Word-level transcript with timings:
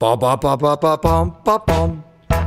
Ba 0.00 0.14
ba 0.14 0.36
ba 0.36 0.54
ba 0.56 0.76
ba 0.76 0.94
bum 1.02 1.26
ba 1.44 1.58
bum. 1.66 2.07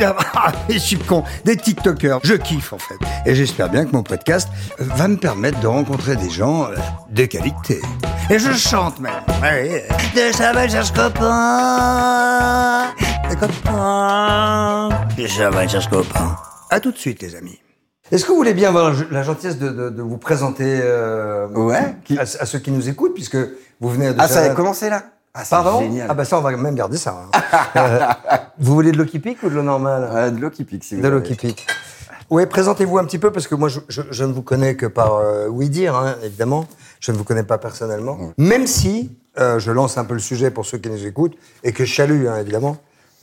Ah, 0.34 0.52
je 0.68 0.78
suis 0.78 0.98
con 0.98 1.24
Des 1.44 1.56
TikTokers 1.56 2.20
Je 2.22 2.34
kiffe, 2.34 2.72
en 2.72 2.78
fait. 2.78 2.94
Et 3.26 3.34
j'espère 3.34 3.68
bien 3.68 3.84
que 3.84 3.92
mon 3.92 4.02
podcast 4.02 4.48
va 4.78 5.08
me 5.08 5.16
permettre 5.16 5.58
de 5.60 5.66
rencontrer 5.66 6.16
des 6.16 6.30
gens 6.30 6.64
euh, 6.66 6.76
de 7.10 7.24
qualité. 7.24 7.80
Et 8.30 8.38
je 8.38 8.52
chante 8.52 9.00
même. 9.00 9.12
Ouais, 9.42 9.84
de 10.14 10.36
Chaval 10.36 10.70
cherche 10.70 10.92
copain. 10.92 12.86
Des 13.28 13.36
copains. 13.36 14.88
De 15.16 15.26
cherche 15.26 15.88
copain. 15.88 16.36
À 16.70 16.80
tout 16.80 16.92
de 16.92 16.98
suite, 16.98 17.22
les 17.22 17.34
amis. 17.34 17.58
Est-ce 18.10 18.24
que 18.24 18.30
vous 18.30 18.36
voulez 18.36 18.54
bien 18.54 18.68
avoir 18.70 18.94
la 19.10 19.22
gentillesse 19.22 19.58
de, 19.58 19.68
de- 19.68 19.90
de 19.90 20.02
vous 20.02 20.16
présenter 20.18 20.80
euh, 20.82 21.46
Ouais. 21.48 21.94
à, 22.16 22.22
à 22.22 22.26
ceux 22.46 22.58
qui 22.58 22.70
nous 22.70 22.88
écoutent, 22.88 23.14
puisque 23.14 23.36
vous 23.80 23.88
venez 23.90 24.12
de 24.12 24.16
Ah, 24.18 24.28
ça 24.28 24.40
a 24.42 24.48
commencé 24.50 24.88
là 24.88 25.02
Ah, 25.40 25.44
Pardon 25.48 25.80
génial. 25.80 26.06
Ah 26.10 26.14
bah 26.14 26.24
ça, 26.24 26.36
on 26.38 26.40
va 26.40 26.50
même 26.56 26.74
garder 26.74 26.96
ça. 26.96 27.16
hein. 27.32 27.40
Euh, 27.76 28.00
vous 28.58 28.74
voulez 28.74 28.90
de 28.92 28.96
l'eau 28.98 29.04
qui 29.04 29.18
pique 29.20 29.42
ou 29.44 29.48
de 29.48 29.54
l'eau 29.54 29.62
normale 29.62 30.10
Ouais, 30.12 30.30
de 30.32 30.40
l'eau 30.40 30.50
qui 30.50 30.64
pique, 30.64 30.82
si 30.84 30.96
vous 30.96 31.02
De 31.02 31.08
l'eau 31.08 31.18
voulez. 31.18 31.28
qui 31.36 31.46
pique. 31.46 31.66
Oui, 32.30 32.44
présentez-vous 32.46 32.98
un 32.98 33.04
petit 33.04 33.18
peu, 33.18 33.30
parce 33.30 33.46
que 33.46 33.54
moi, 33.54 33.68
je, 33.68 33.80
je- 33.88 34.02
je 34.10 34.24
ne 34.24 34.32
vous 34.32 34.42
connais 34.42 34.74
que 34.74 34.86
par 34.86 35.14
euh, 35.14 35.46
oui 35.48 35.68
dire, 35.70 35.94
hein, 35.96 36.16
évidemment. 36.24 36.66
Je 37.00 37.12
ne 37.12 37.16
vous 37.16 37.24
connais 37.24 37.44
pas 37.44 37.58
personnellement. 37.58 38.18
Même 38.36 38.66
si 38.66 39.16
euh, 39.38 39.58
je 39.60 39.70
lance 39.70 39.96
un 39.98 40.04
peu 40.04 40.14
le 40.14 40.20
sujet 40.20 40.50
pour 40.50 40.66
ceux 40.66 40.78
qui 40.78 40.90
nous 40.90 41.06
écoutent, 41.06 41.36
et 41.62 41.72
que 41.72 41.84
je 41.84 41.94
salue, 41.94 42.26
hein, 42.26 42.38
évidemment, 42.40 42.76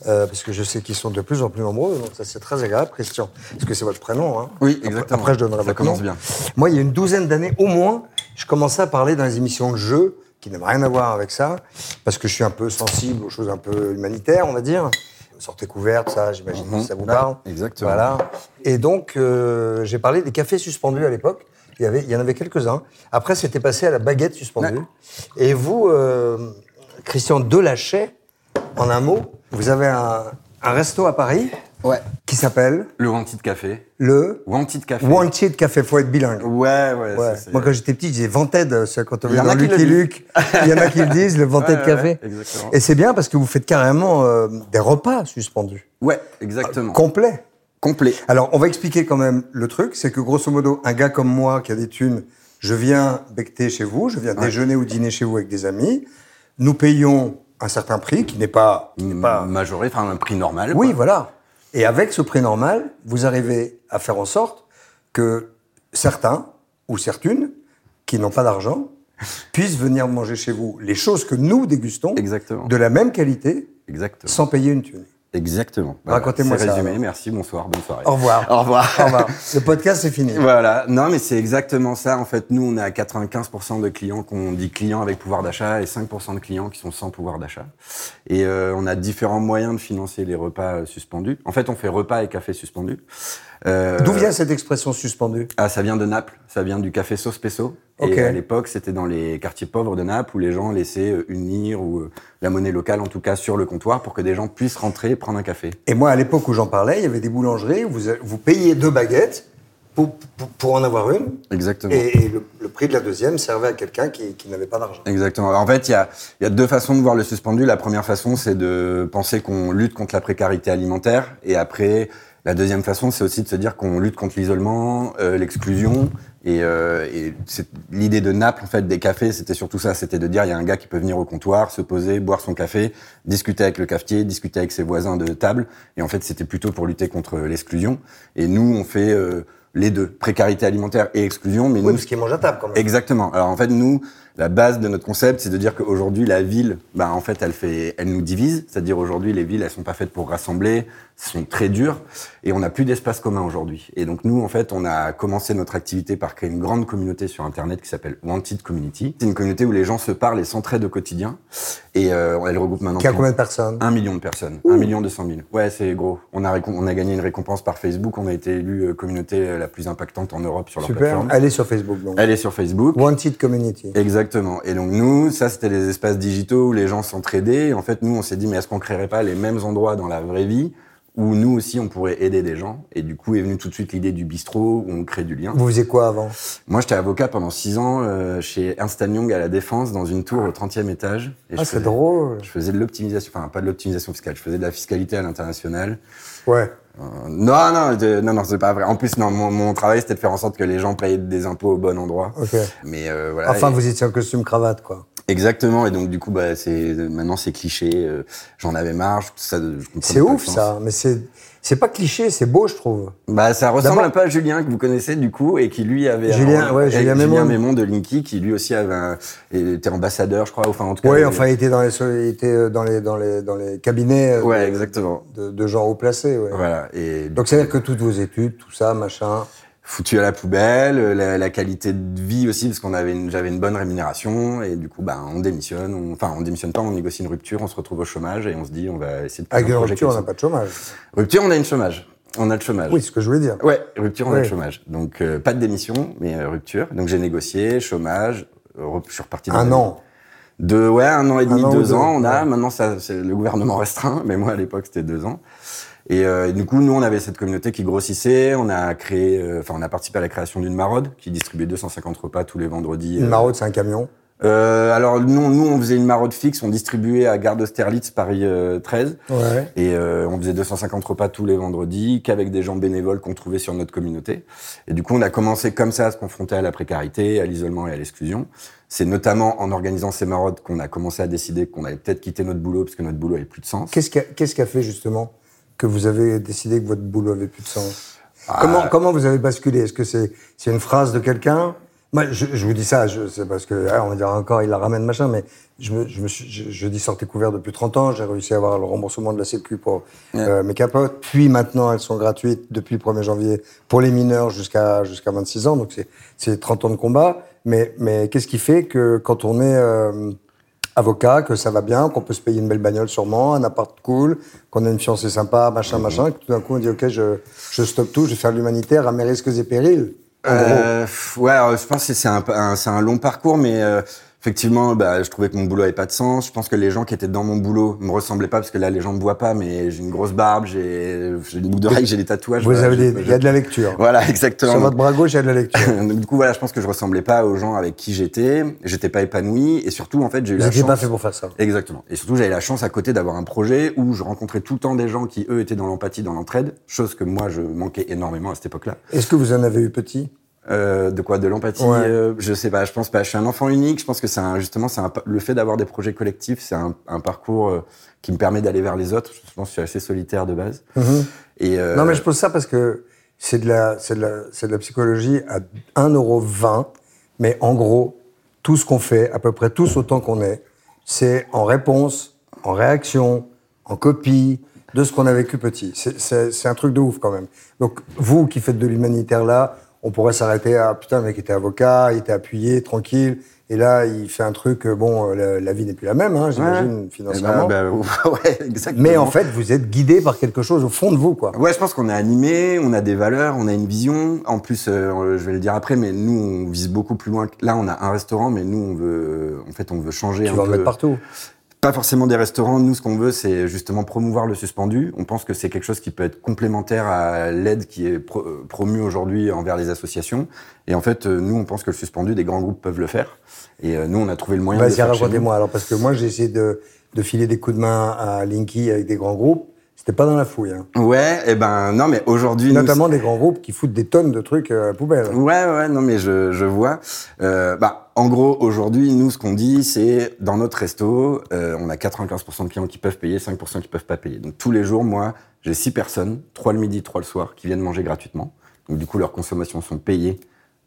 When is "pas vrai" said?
198.58-198.84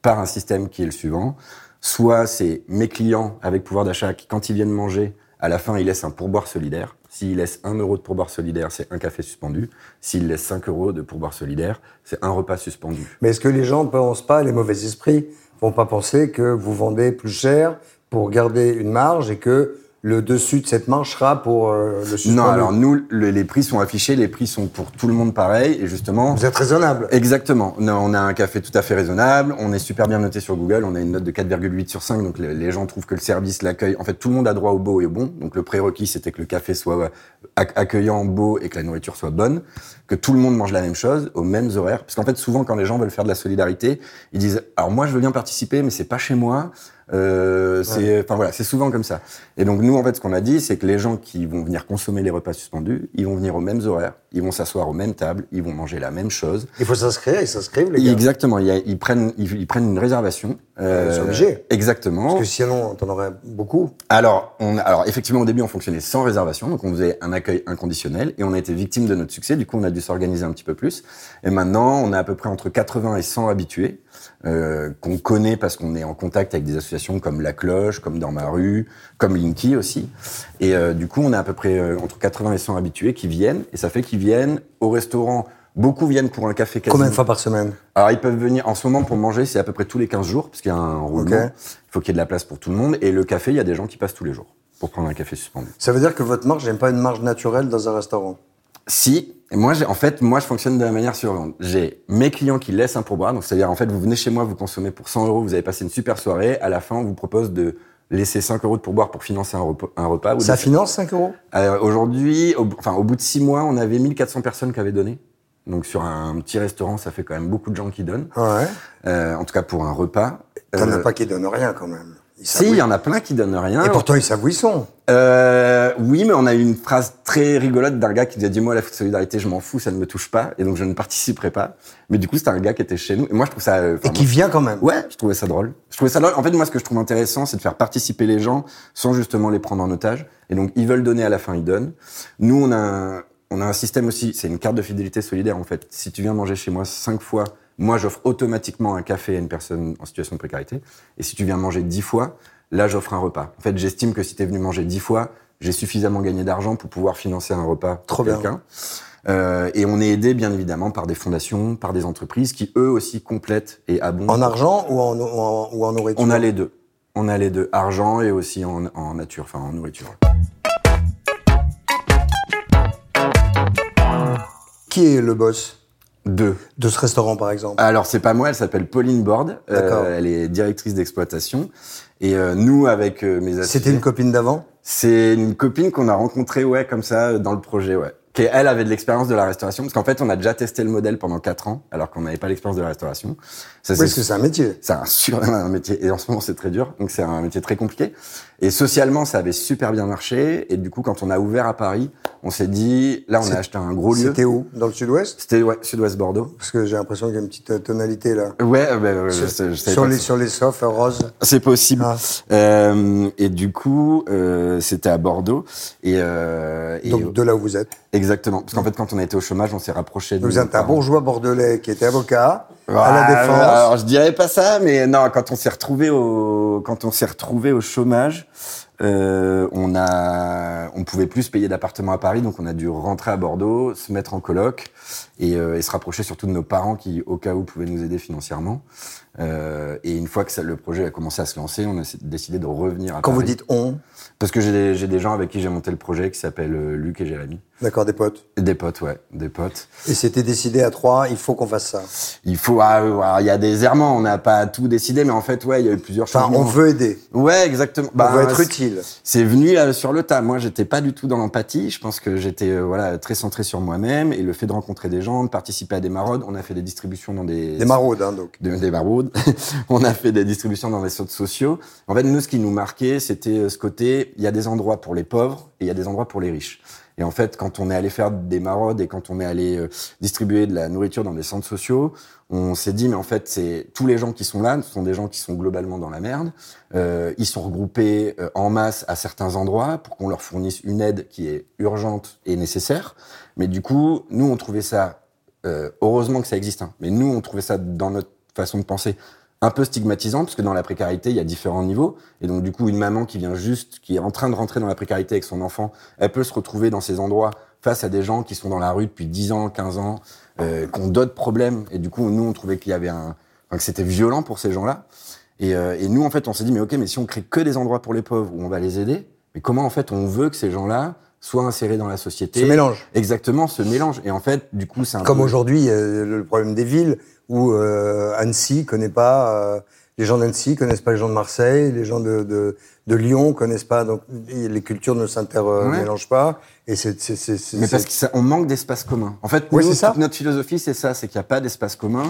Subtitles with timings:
[0.01, 1.35] par un système qui est le suivant.
[1.81, 5.77] Soit c'est mes clients avec pouvoir d'achat qui, quand ils viennent manger, à la fin,
[5.77, 6.95] ils laissent un pourboire solidaire.
[7.09, 9.69] S'ils laissent 1 euro de pourboire solidaire, c'est un café suspendu.
[9.99, 13.17] S'ils laissent 5 euros de pourboire solidaire, c'est un repas suspendu.
[13.21, 15.27] Mais est-ce que les gens ne pensent pas, les mauvais esprits,
[15.59, 20.21] vont pas penser que vous vendez plus cher pour garder une marge et que le
[20.21, 23.63] dessus de cette marge sera pour euh, le suspendu Non, alors nous, le- les prix
[23.63, 26.35] sont affichés, les prix sont pour tout le monde pareil, et justement...
[26.35, 27.07] Vous êtes raisonnable.
[27.11, 27.75] Exactement.
[27.79, 30.55] Non, on a un café tout à fait raisonnable, on est super bien noté sur
[30.55, 33.15] Google, on a une note de 4,8 sur 5, donc les, les gens trouvent que
[33.15, 35.33] le service, l'accueil, en fait tout le monde a droit au beau et au bon,
[35.41, 37.11] donc le prérequis c'était que le café soit
[37.57, 39.61] ac- accueillant, beau et que la nourriture soit bonne,
[40.07, 42.63] que tout le monde mange la même chose, aux mêmes horaires, parce qu'en fait souvent
[42.63, 43.99] quand les gens veulent faire de la solidarité,
[44.31, 46.71] ils disent alors moi je veux bien participer mais c'est pas chez moi,
[47.13, 49.21] euh, c'est, enfin voilà, c'est souvent comme ça.
[49.57, 51.63] Et donc nous en fait ce qu'on a dit c'est que les gens qui vont
[51.63, 54.93] venir consommer les repas suspendus, ils vont venir aux mêmes horaires, ils vont s'asseoir aux
[54.93, 58.11] mêmes tables, ils vont manger la même chose, Il faut s'inscrire, ils s'inscrivent, les gars.
[58.11, 58.59] Exactement.
[58.59, 61.65] Ils prennent, ils, ils prennent une réservation Euh, c'est obligé.
[61.69, 62.27] Exactement.
[62.27, 63.89] Parce que sinon, t'en aurais beaucoup.
[64.07, 67.63] Alors, on, alors, effectivement, au début, on fonctionnait sans réservation, donc on faisait un accueil
[67.67, 69.57] inconditionnel, et on a été victime de notre succès.
[69.57, 71.03] Du coup, on a dû s'organiser un petit peu plus.
[71.43, 73.99] Et maintenant, on a à peu près entre 80 et 100 habitués
[74.45, 78.19] euh, qu'on connaît parce qu'on est en contact avec des associations comme La Cloche, comme
[78.19, 80.09] Dans ma rue, comme Linky aussi.
[80.59, 83.13] Et euh, du coup, on a à peu près euh, entre 80 et 100 habitués
[83.13, 86.97] qui viennent, et ça fait qu'ils viennent au restaurant Beaucoup viennent pour un café quasiment.
[86.97, 87.73] Combien de fois par semaine?
[87.95, 90.07] Alors, ils peuvent venir, en ce moment, pour manger, c'est à peu près tous les
[90.07, 91.51] 15 jours, parce qu'il y a un roulement.
[91.55, 92.97] Il faut qu'il y ait de la place pour tout le monde.
[93.01, 94.47] Et le café, il y a des gens qui passent tous les jours
[94.79, 95.67] pour prendre un café suspendu.
[95.77, 98.37] Ça veut dire que votre marge n'est pas une marge naturelle dans un restaurant?
[98.87, 99.35] Si.
[99.51, 101.55] Et moi, en fait, moi, je fonctionne de la manière suivante.
[101.59, 103.33] J'ai mes clients qui laissent un pourboire.
[103.33, 105.63] Donc, c'est-à-dire, en fait, vous venez chez moi, vous consommez pour 100 euros, vous avez
[105.63, 106.57] passé une super soirée.
[106.59, 107.77] À la fin, on vous propose de
[108.11, 109.87] laisser 5 euros de pourboire pour financer un repas.
[109.97, 111.33] Un repas Ça finance 5 euros?
[111.55, 115.19] Euh, Aujourd'hui, enfin, au bout de 6 mois, on avait 1400 personnes qui avaient donné.
[115.67, 118.27] Donc sur un petit restaurant, ça fait quand même beaucoup de gens qui donnent.
[118.35, 118.65] Ouais.
[119.05, 120.39] Euh, en tout cas pour un repas.
[120.71, 122.15] T'en as pas qui donnent rien quand même.
[122.41, 123.83] Si, il y en a plein qui donnent rien.
[123.83, 124.87] Et pourtant ils savent où ils sont.
[125.09, 128.75] Euh, oui, mais on a eu une phrase très rigolote d'un gars qui disait dis-moi
[128.75, 131.51] la solidarité, je m'en fous, ça ne me touche pas, et donc je ne participerai
[131.51, 131.75] pas.
[132.09, 133.77] Mais du coup, c'était un gars qui était chez nous, et moi je trouve ça.
[133.77, 134.79] Euh, et qui vient quand même.
[134.81, 135.73] Ouais, je trouvais ça drôle.
[135.89, 136.33] Je trouvais ça drôle.
[136.35, 139.13] En fait, moi, ce que je trouve intéressant, c'est de faire participer les gens sans
[139.13, 140.27] justement les prendre en otage.
[140.49, 141.93] Et donc, ils veulent donner à la fin, ils donnent.
[142.39, 145.63] Nous, on a on a un système aussi, c'est une carte de fidélité solidaire en
[145.63, 145.87] fait.
[145.89, 147.45] Si tu viens manger chez moi cinq fois,
[147.79, 150.81] moi j'offre automatiquement un café à une personne en situation de précarité.
[151.17, 152.37] Et si tu viens manger dix fois,
[152.71, 153.53] là j'offre un repas.
[153.57, 155.31] En fait, j'estime que si tu es venu manger dix fois,
[155.61, 158.61] j'ai suffisamment gagné d'argent pour pouvoir financer un repas pour quelqu'un.
[159.27, 162.89] Euh, et on est aidé bien évidemment par des fondations, par des entreprises qui eux
[162.89, 164.29] aussi complètent et abondent.
[164.29, 165.17] En argent ou en,
[165.73, 166.23] ou en, nourriture?
[166.23, 166.71] On a les deux.
[167.15, 170.15] On a les deux, argent et aussi en, en nature, enfin en nourriture.
[174.89, 175.79] Qui est le boss?
[176.35, 179.57] De de ce restaurant par exemple Alors c'est pas moi, elle s'appelle Pauline Borde.
[179.71, 181.69] Euh, elle est directrice d'exploitation.
[182.21, 183.79] Et euh, nous avec euh, mes associés.
[183.79, 184.65] C'était une copine d'avant?
[184.81, 188.67] C'est une copine qu'on a rencontrée ouais comme ça dans le projet ouais qui elle
[188.67, 191.17] avait de l'expérience de la restauration, parce qu'en fait, on a déjà testé le modèle
[191.17, 193.35] pendant quatre ans, alors qu'on n'avait pas l'expérience de la restauration.
[193.81, 194.77] Ça, oui, parce que c'est un métier.
[194.81, 197.41] C'est un, sur, un métier, et en ce moment, c'est très dur, donc c'est un
[197.41, 198.13] métier très compliqué.
[198.61, 201.75] Et socialement, ça avait super bien marché, et du coup, quand on a ouvert à
[201.75, 202.09] Paris,
[202.43, 204.27] on s'est dit, là, on a acheté un gros lieu.
[204.27, 204.65] C'était où?
[204.73, 205.35] Dans le sud-ouest?
[205.39, 206.53] C'était, ouais, sud-ouest Bordeaux.
[206.57, 208.53] Parce que j'ai l'impression qu'il y a une petite euh, tonalité, là.
[208.61, 211.19] Ouais, bah, sur, je, sur les, sur les softs, rose.
[211.41, 212.03] C'est possible.
[212.05, 212.17] Ah.
[212.51, 215.65] Euh, et du coup, euh, c'était à Bordeaux.
[216.03, 218.61] Et, euh, et Donc, de là où vous êtes Exactement.
[218.61, 220.45] Parce qu'en fait, quand on a été au chômage, on s'est rapproché de.
[220.45, 223.61] Vous êtes un bourgeois bordelais qui était avocat à la défense.
[223.61, 227.25] Alors, je dirais pas ça, mais non, quand on s'est retrouvé au, quand on s'est
[227.25, 228.47] retrouvé au chômage,
[229.01, 232.89] euh, on a, on pouvait plus se payer d'appartement à Paris, donc on a dû
[232.89, 234.91] rentrer à Bordeaux, se mettre en coloc
[235.39, 238.03] et, euh, et se rapprocher surtout de nos parents qui, au cas où, pouvaient nous
[238.03, 238.81] aider financièrement.
[239.39, 242.03] Euh, et une fois que ça, le projet a commencé à se lancer, on a
[242.21, 243.43] décidé de revenir à Quand Paris.
[243.43, 243.97] vous dites on
[244.37, 246.95] Parce que j'ai des, des, gens avec qui j'ai monté le projet qui s'appellent euh,
[246.95, 247.59] Luc et Jérémy.
[247.81, 249.87] D'accord, des potes Des potes, ouais, des potes.
[250.07, 252.03] Et c'était décidé à trois, il faut qu'on fasse ça
[252.43, 255.41] Il faut, ah, il y a des errements, on n'a pas tout décidé, mais en
[255.41, 256.41] fait, ouais, il y a eu plusieurs choses.
[256.41, 257.17] Enfin, on veut aider.
[257.33, 258.09] Ouais, exactement.
[258.13, 258.99] Bah, on veut être utile.
[259.23, 260.41] C'est venu euh, sur le tas.
[260.41, 261.89] Moi, j'étais pas du tout dans l'empathie.
[261.89, 265.07] Je pense que j'étais euh, voilà très centré sur moi-même et le fait de rencontrer
[265.07, 266.43] des gens, de participer à des maraudes.
[266.45, 268.57] On a fait des distributions dans des des maraudes, hein, donc.
[268.59, 269.28] des maraudes.
[269.89, 271.79] on a fait des distributions dans des centres sociaux.
[272.07, 274.33] En fait, nous, ce qui nous marquait, c'était euh, ce côté.
[274.37, 276.41] Il y a des endroits pour les pauvres et il y a des endroits pour
[276.41, 276.81] les riches.
[277.17, 279.77] Et en fait, quand on est allé faire des maraudes et quand on est allé
[279.77, 279.89] euh,
[280.21, 282.13] distribuer de la nourriture dans des centres sociaux,
[282.49, 285.03] on s'est dit, mais en fait, c'est tous les gens qui sont là, ce sont
[285.03, 286.51] des gens qui sont globalement dans la merde.
[286.95, 291.27] Euh, ils sont regroupés en masse à certains endroits pour qu'on leur fournisse une aide
[291.27, 293.15] qui est urgente et nécessaire.
[293.57, 295.21] Mais du coup, nous, on trouvait ça,
[295.65, 299.15] heureusement que ça existe, hein, mais nous, on trouvait ça dans notre façon de penser
[299.61, 302.17] un peu stigmatisant parce que dans la précarité, il y a différents niveaux.
[302.41, 304.79] Et donc, du coup, une maman qui vient juste, qui est en train de rentrer
[304.79, 307.51] dans la précarité avec son enfant, elle peut se retrouver dans ces endroits
[307.81, 310.19] face à des gens qui sont dans la rue depuis 10 ans, 15 ans,
[310.59, 311.85] euh, qui ont d'autres problèmes.
[311.91, 313.35] Et du coup, nous, on trouvait qu'il y avait un,
[313.67, 315.05] enfin, que c'était violent pour ces gens-là.
[315.59, 317.43] Et, euh, et, nous, en fait, on s'est dit, mais ok, mais si on crée
[317.43, 320.11] que des endroits pour les pauvres où on va les aider, mais comment, en fait,
[320.13, 322.61] on veut que ces gens-là soient insérés dans la société?
[322.61, 323.07] Se mélange.
[323.13, 324.21] Exactement, se mélange.
[324.23, 327.17] Et en fait, du coup, c'est un Comme aujourd'hui, le problème des villes
[327.49, 329.79] où euh, Annecy connaît pas, euh,
[330.19, 332.77] les gens d'Annecy connaissent pas les gens de Marseille, les gens de, de,
[333.07, 336.29] de Lyon connaissent pas, donc les cultures ne s'intermélangent ouais.
[336.29, 336.61] pas.
[336.87, 339.37] Et c'est, c'est, c'est, Mais parce qu'on manque d'espace commun.
[339.41, 340.13] En fait, ouais, nous, ça.
[340.17, 342.27] notre philosophie, c'est ça, c'est qu'il n'y a pas d'espace commun.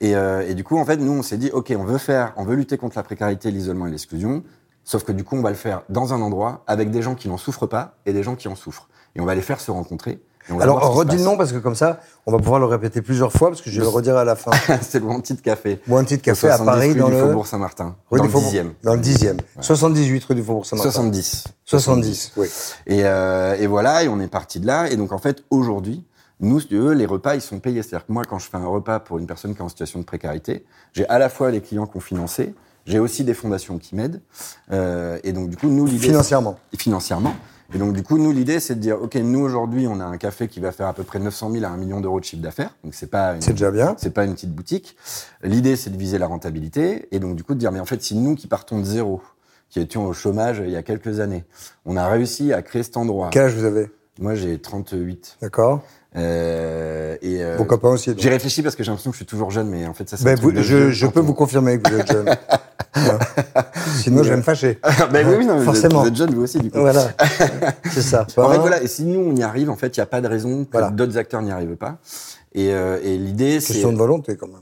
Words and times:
Et, 0.00 0.14
euh, 0.14 0.46
et, 0.46 0.54
du 0.54 0.64
coup, 0.64 0.78
en 0.78 0.84
fait, 0.84 0.96
nous, 0.98 1.12
on 1.12 1.22
s'est 1.22 1.38
dit, 1.38 1.50
ok, 1.50 1.72
on 1.78 1.84
veut 1.84 1.98
faire, 1.98 2.34
on 2.36 2.44
veut 2.44 2.56
lutter 2.56 2.76
contre 2.76 2.96
la 2.96 3.02
précarité, 3.02 3.50
l'isolement 3.50 3.86
et 3.86 3.90
l'exclusion. 3.90 4.42
Sauf 4.84 5.04
que 5.04 5.12
du 5.12 5.24
coup, 5.24 5.36
on 5.36 5.42
va 5.42 5.50
le 5.50 5.56
faire 5.56 5.82
dans 5.88 6.12
un 6.12 6.20
endroit 6.20 6.62
avec 6.66 6.90
des 6.90 7.00
gens 7.02 7.14
qui 7.14 7.28
n'en 7.28 7.36
souffrent 7.36 7.66
pas 7.66 7.94
et 8.06 8.12
des 8.12 8.22
gens 8.22 8.34
qui 8.34 8.48
en 8.48 8.54
souffrent. 8.54 8.88
Et 9.14 9.20
on 9.20 9.24
va 9.24 9.34
les 9.34 9.42
faire 9.42 9.60
se 9.60 9.70
rencontrer. 9.70 10.20
Alors, 10.60 10.94
redis 10.94 11.16
le 11.16 11.22
nom 11.22 11.36
parce 11.36 11.52
que 11.52 11.58
comme 11.58 11.74
ça, 11.74 12.00
on 12.26 12.32
va 12.32 12.38
pouvoir 12.38 12.58
le 12.58 12.66
répéter 12.66 13.02
plusieurs 13.02 13.32
fois 13.32 13.50
parce 13.50 13.60
que 13.60 13.70
je 13.70 13.76
vais 13.76 13.82
le 13.82 13.88
redire 13.88 14.16
à 14.16 14.24
la 14.24 14.36
fin. 14.36 14.50
c'est 14.82 14.98
le 14.98 15.06
Wanted 15.06 15.40
Café. 15.42 15.80
Wanted 15.88 16.22
Café 16.22 16.48
à 16.48 16.58
Paris, 16.58 16.94
dans 16.94 17.08
le 17.08 17.18
Faubourg 17.18 17.46
Saint-Martin. 17.46 17.96
Dans 18.10 18.22
le 18.24 18.28
10e. 18.28 18.66
Dans 18.82 18.94
le 18.94 19.00
10e. 19.00 19.38
78 19.60 20.24
rue 20.24 20.34
du 20.34 20.42
Faubourg 20.42 20.66
Saint-Martin. 20.66 20.90
70. 20.90 21.44
70, 21.64 22.32
oui. 22.36 22.48
Et, 22.86 23.04
euh, 23.04 23.56
et 23.58 23.66
voilà, 23.66 24.02
et 24.02 24.08
on 24.08 24.20
est 24.20 24.28
parti 24.28 24.58
de 24.58 24.66
là. 24.66 24.90
Et 24.90 24.96
donc, 24.96 25.12
en 25.12 25.18
fait, 25.18 25.44
aujourd'hui, 25.50 26.04
nous, 26.40 26.60
les 26.70 27.06
repas, 27.06 27.34
ils 27.34 27.40
sont 27.40 27.60
payés. 27.60 27.82
C'est-à-dire 27.82 28.06
que 28.06 28.12
moi, 28.12 28.24
quand 28.24 28.38
je 28.38 28.48
fais 28.48 28.56
un 28.56 28.66
repas 28.66 28.98
pour 28.98 29.18
une 29.18 29.26
personne 29.26 29.54
qui 29.54 29.60
est 29.60 29.64
en 29.64 29.68
situation 29.68 29.98
de 29.98 30.04
précarité, 30.04 30.64
j'ai 30.92 31.06
à 31.08 31.18
la 31.18 31.28
fois 31.28 31.50
les 31.50 31.60
clients 31.60 31.86
qui 31.86 31.98
ont 31.98 32.00
financé, 32.00 32.54
j'ai 32.86 32.98
aussi 32.98 33.24
des 33.24 33.34
fondations 33.34 33.78
qui 33.78 33.94
m'aident. 33.94 34.22
Euh, 34.72 35.18
et 35.22 35.32
donc, 35.32 35.50
du 35.50 35.56
coup, 35.56 35.68
nous, 35.68 35.84
l'idée... 35.86 36.06
Financièrement. 36.06 36.58
Financièrement. 36.76 37.34
Et 37.72 37.78
donc, 37.78 37.92
du 37.92 38.02
coup, 38.02 38.18
nous, 38.18 38.32
l'idée, 38.32 38.58
c'est 38.58 38.74
de 38.74 38.80
dire, 38.80 39.00
OK, 39.00 39.14
nous, 39.14 39.40
aujourd'hui, 39.40 39.86
on 39.86 40.00
a 40.00 40.04
un 40.04 40.16
café 40.16 40.48
qui 40.48 40.58
va 40.58 40.72
faire 40.72 40.88
à 40.88 40.92
peu 40.92 41.04
près 41.04 41.20
900 41.20 41.52
000 41.52 41.64
à 41.64 41.68
1 41.68 41.76
million 41.76 42.00
d'euros 42.00 42.18
de 42.18 42.24
chiffre 42.24 42.42
d'affaires. 42.42 42.74
Donc, 42.82 42.94
c'est 42.94 43.10
pas 43.10 43.34
une, 43.34 43.42
C'est 43.42 43.52
déjà 43.52 43.70
bien. 43.70 43.94
c'est 43.98 44.12
pas 44.12 44.24
une 44.24 44.34
petite 44.34 44.52
boutique. 44.52 44.96
L'idée, 45.44 45.76
c'est 45.76 45.90
de 45.90 45.96
viser 45.96 46.18
la 46.18 46.26
rentabilité. 46.26 47.06
Et 47.12 47.20
donc, 47.20 47.36
du 47.36 47.44
coup, 47.44 47.54
de 47.54 47.60
dire, 47.60 47.70
mais 47.70 47.80
en 47.80 47.84
fait, 47.84 48.02
si 48.02 48.16
nous 48.16 48.34
qui 48.34 48.48
partons 48.48 48.78
de 48.80 48.84
zéro, 48.84 49.22
qui 49.68 49.78
étions 49.78 50.06
au 50.06 50.12
chômage 50.12 50.60
il 50.64 50.70
y 50.70 50.76
a 50.76 50.82
quelques 50.82 51.20
années, 51.20 51.44
on 51.86 51.96
a 51.96 52.08
réussi 52.08 52.52
à 52.52 52.60
créer 52.62 52.82
cet 52.82 52.96
endroit. 52.96 53.28
Quel 53.30 53.44
âge 53.44 53.54
vous 53.54 53.64
avez? 53.64 53.88
Moi, 54.18 54.34
j'ai 54.34 54.58
38. 54.58 55.38
D'accord. 55.40 55.82
Euh, 56.16 57.16
et 57.22 57.42
euh, 57.42 57.56
Vos 57.56 57.64
copains 57.64 57.90
aussi. 57.90 58.12
j'ai 58.18 58.30
réfléchi 58.30 58.62
parce 58.62 58.74
que 58.74 58.82
j'ai 58.82 58.90
l'impression 58.90 59.10
que 59.10 59.14
je 59.14 59.18
suis 59.18 59.26
toujours 59.26 59.50
jeune, 59.50 59.68
mais 59.68 59.86
en 59.86 59.94
fait, 59.94 60.08
ça, 60.08 60.16
c'est 60.16 60.24
Ben, 60.24 60.36
je 60.60 60.90
je 60.90 61.06
peux 61.06 61.20
on- 61.20 61.24
vous 61.24 61.34
confirmer 61.34 61.78
que 61.78 61.88
vous 61.90 61.98
êtes 62.00 62.10
jeune. 62.12 62.36
Voilà. 62.92 63.20
Sinon, 64.02 64.24
je 64.24 64.30
vais 64.30 64.36
me 64.36 64.42
fâcher. 64.42 64.80
ben 65.12 65.24
oui, 65.28 65.36
oui, 65.38 65.46
non, 65.46 65.54
mais 65.58 65.58
vous 65.64 65.70
êtes- 65.70 65.74
Forcément. 65.80 66.02
Vous 66.02 66.08
êtes, 66.08 66.16
jeune, 66.16 66.34
vous 66.34 66.42
aussi, 66.42 66.58
du 66.58 66.72
coup. 66.72 66.80
Voilà. 66.80 67.10
C'est 67.92 68.02
ça. 68.02 68.26
En 68.36 68.50
fait, 68.50 68.58
voilà. 68.58 68.82
Et 68.82 68.88
si 68.88 69.04
nous, 69.04 69.20
on 69.20 69.36
y 69.36 69.44
arrive, 69.44 69.70
en 69.70 69.76
fait, 69.76 69.96
il 69.96 70.00
n'y 70.00 70.02
a 70.02 70.06
pas 70.06 70.20
de 70.20 70.26
raison 70.26 70.64
que 70.64 70.70
Voilà. 70.72 70.90
d'autres 70.90 71.16
acteurs 71.16 71.40
n'y 71.40 71.52
arrivent 71.52 71.76
pas. 71.76 71.98
Et, 72.52 72.74
euh, 72.74 72.98
et 73.04 73.16
l'idée, 73.16 73.60
c'est 73.60 73.74
Question 73.74 73.92
de 73.92 73.96
volonté, 73.98 74.36
quand 74.36 74.48
même. 74.48 74.56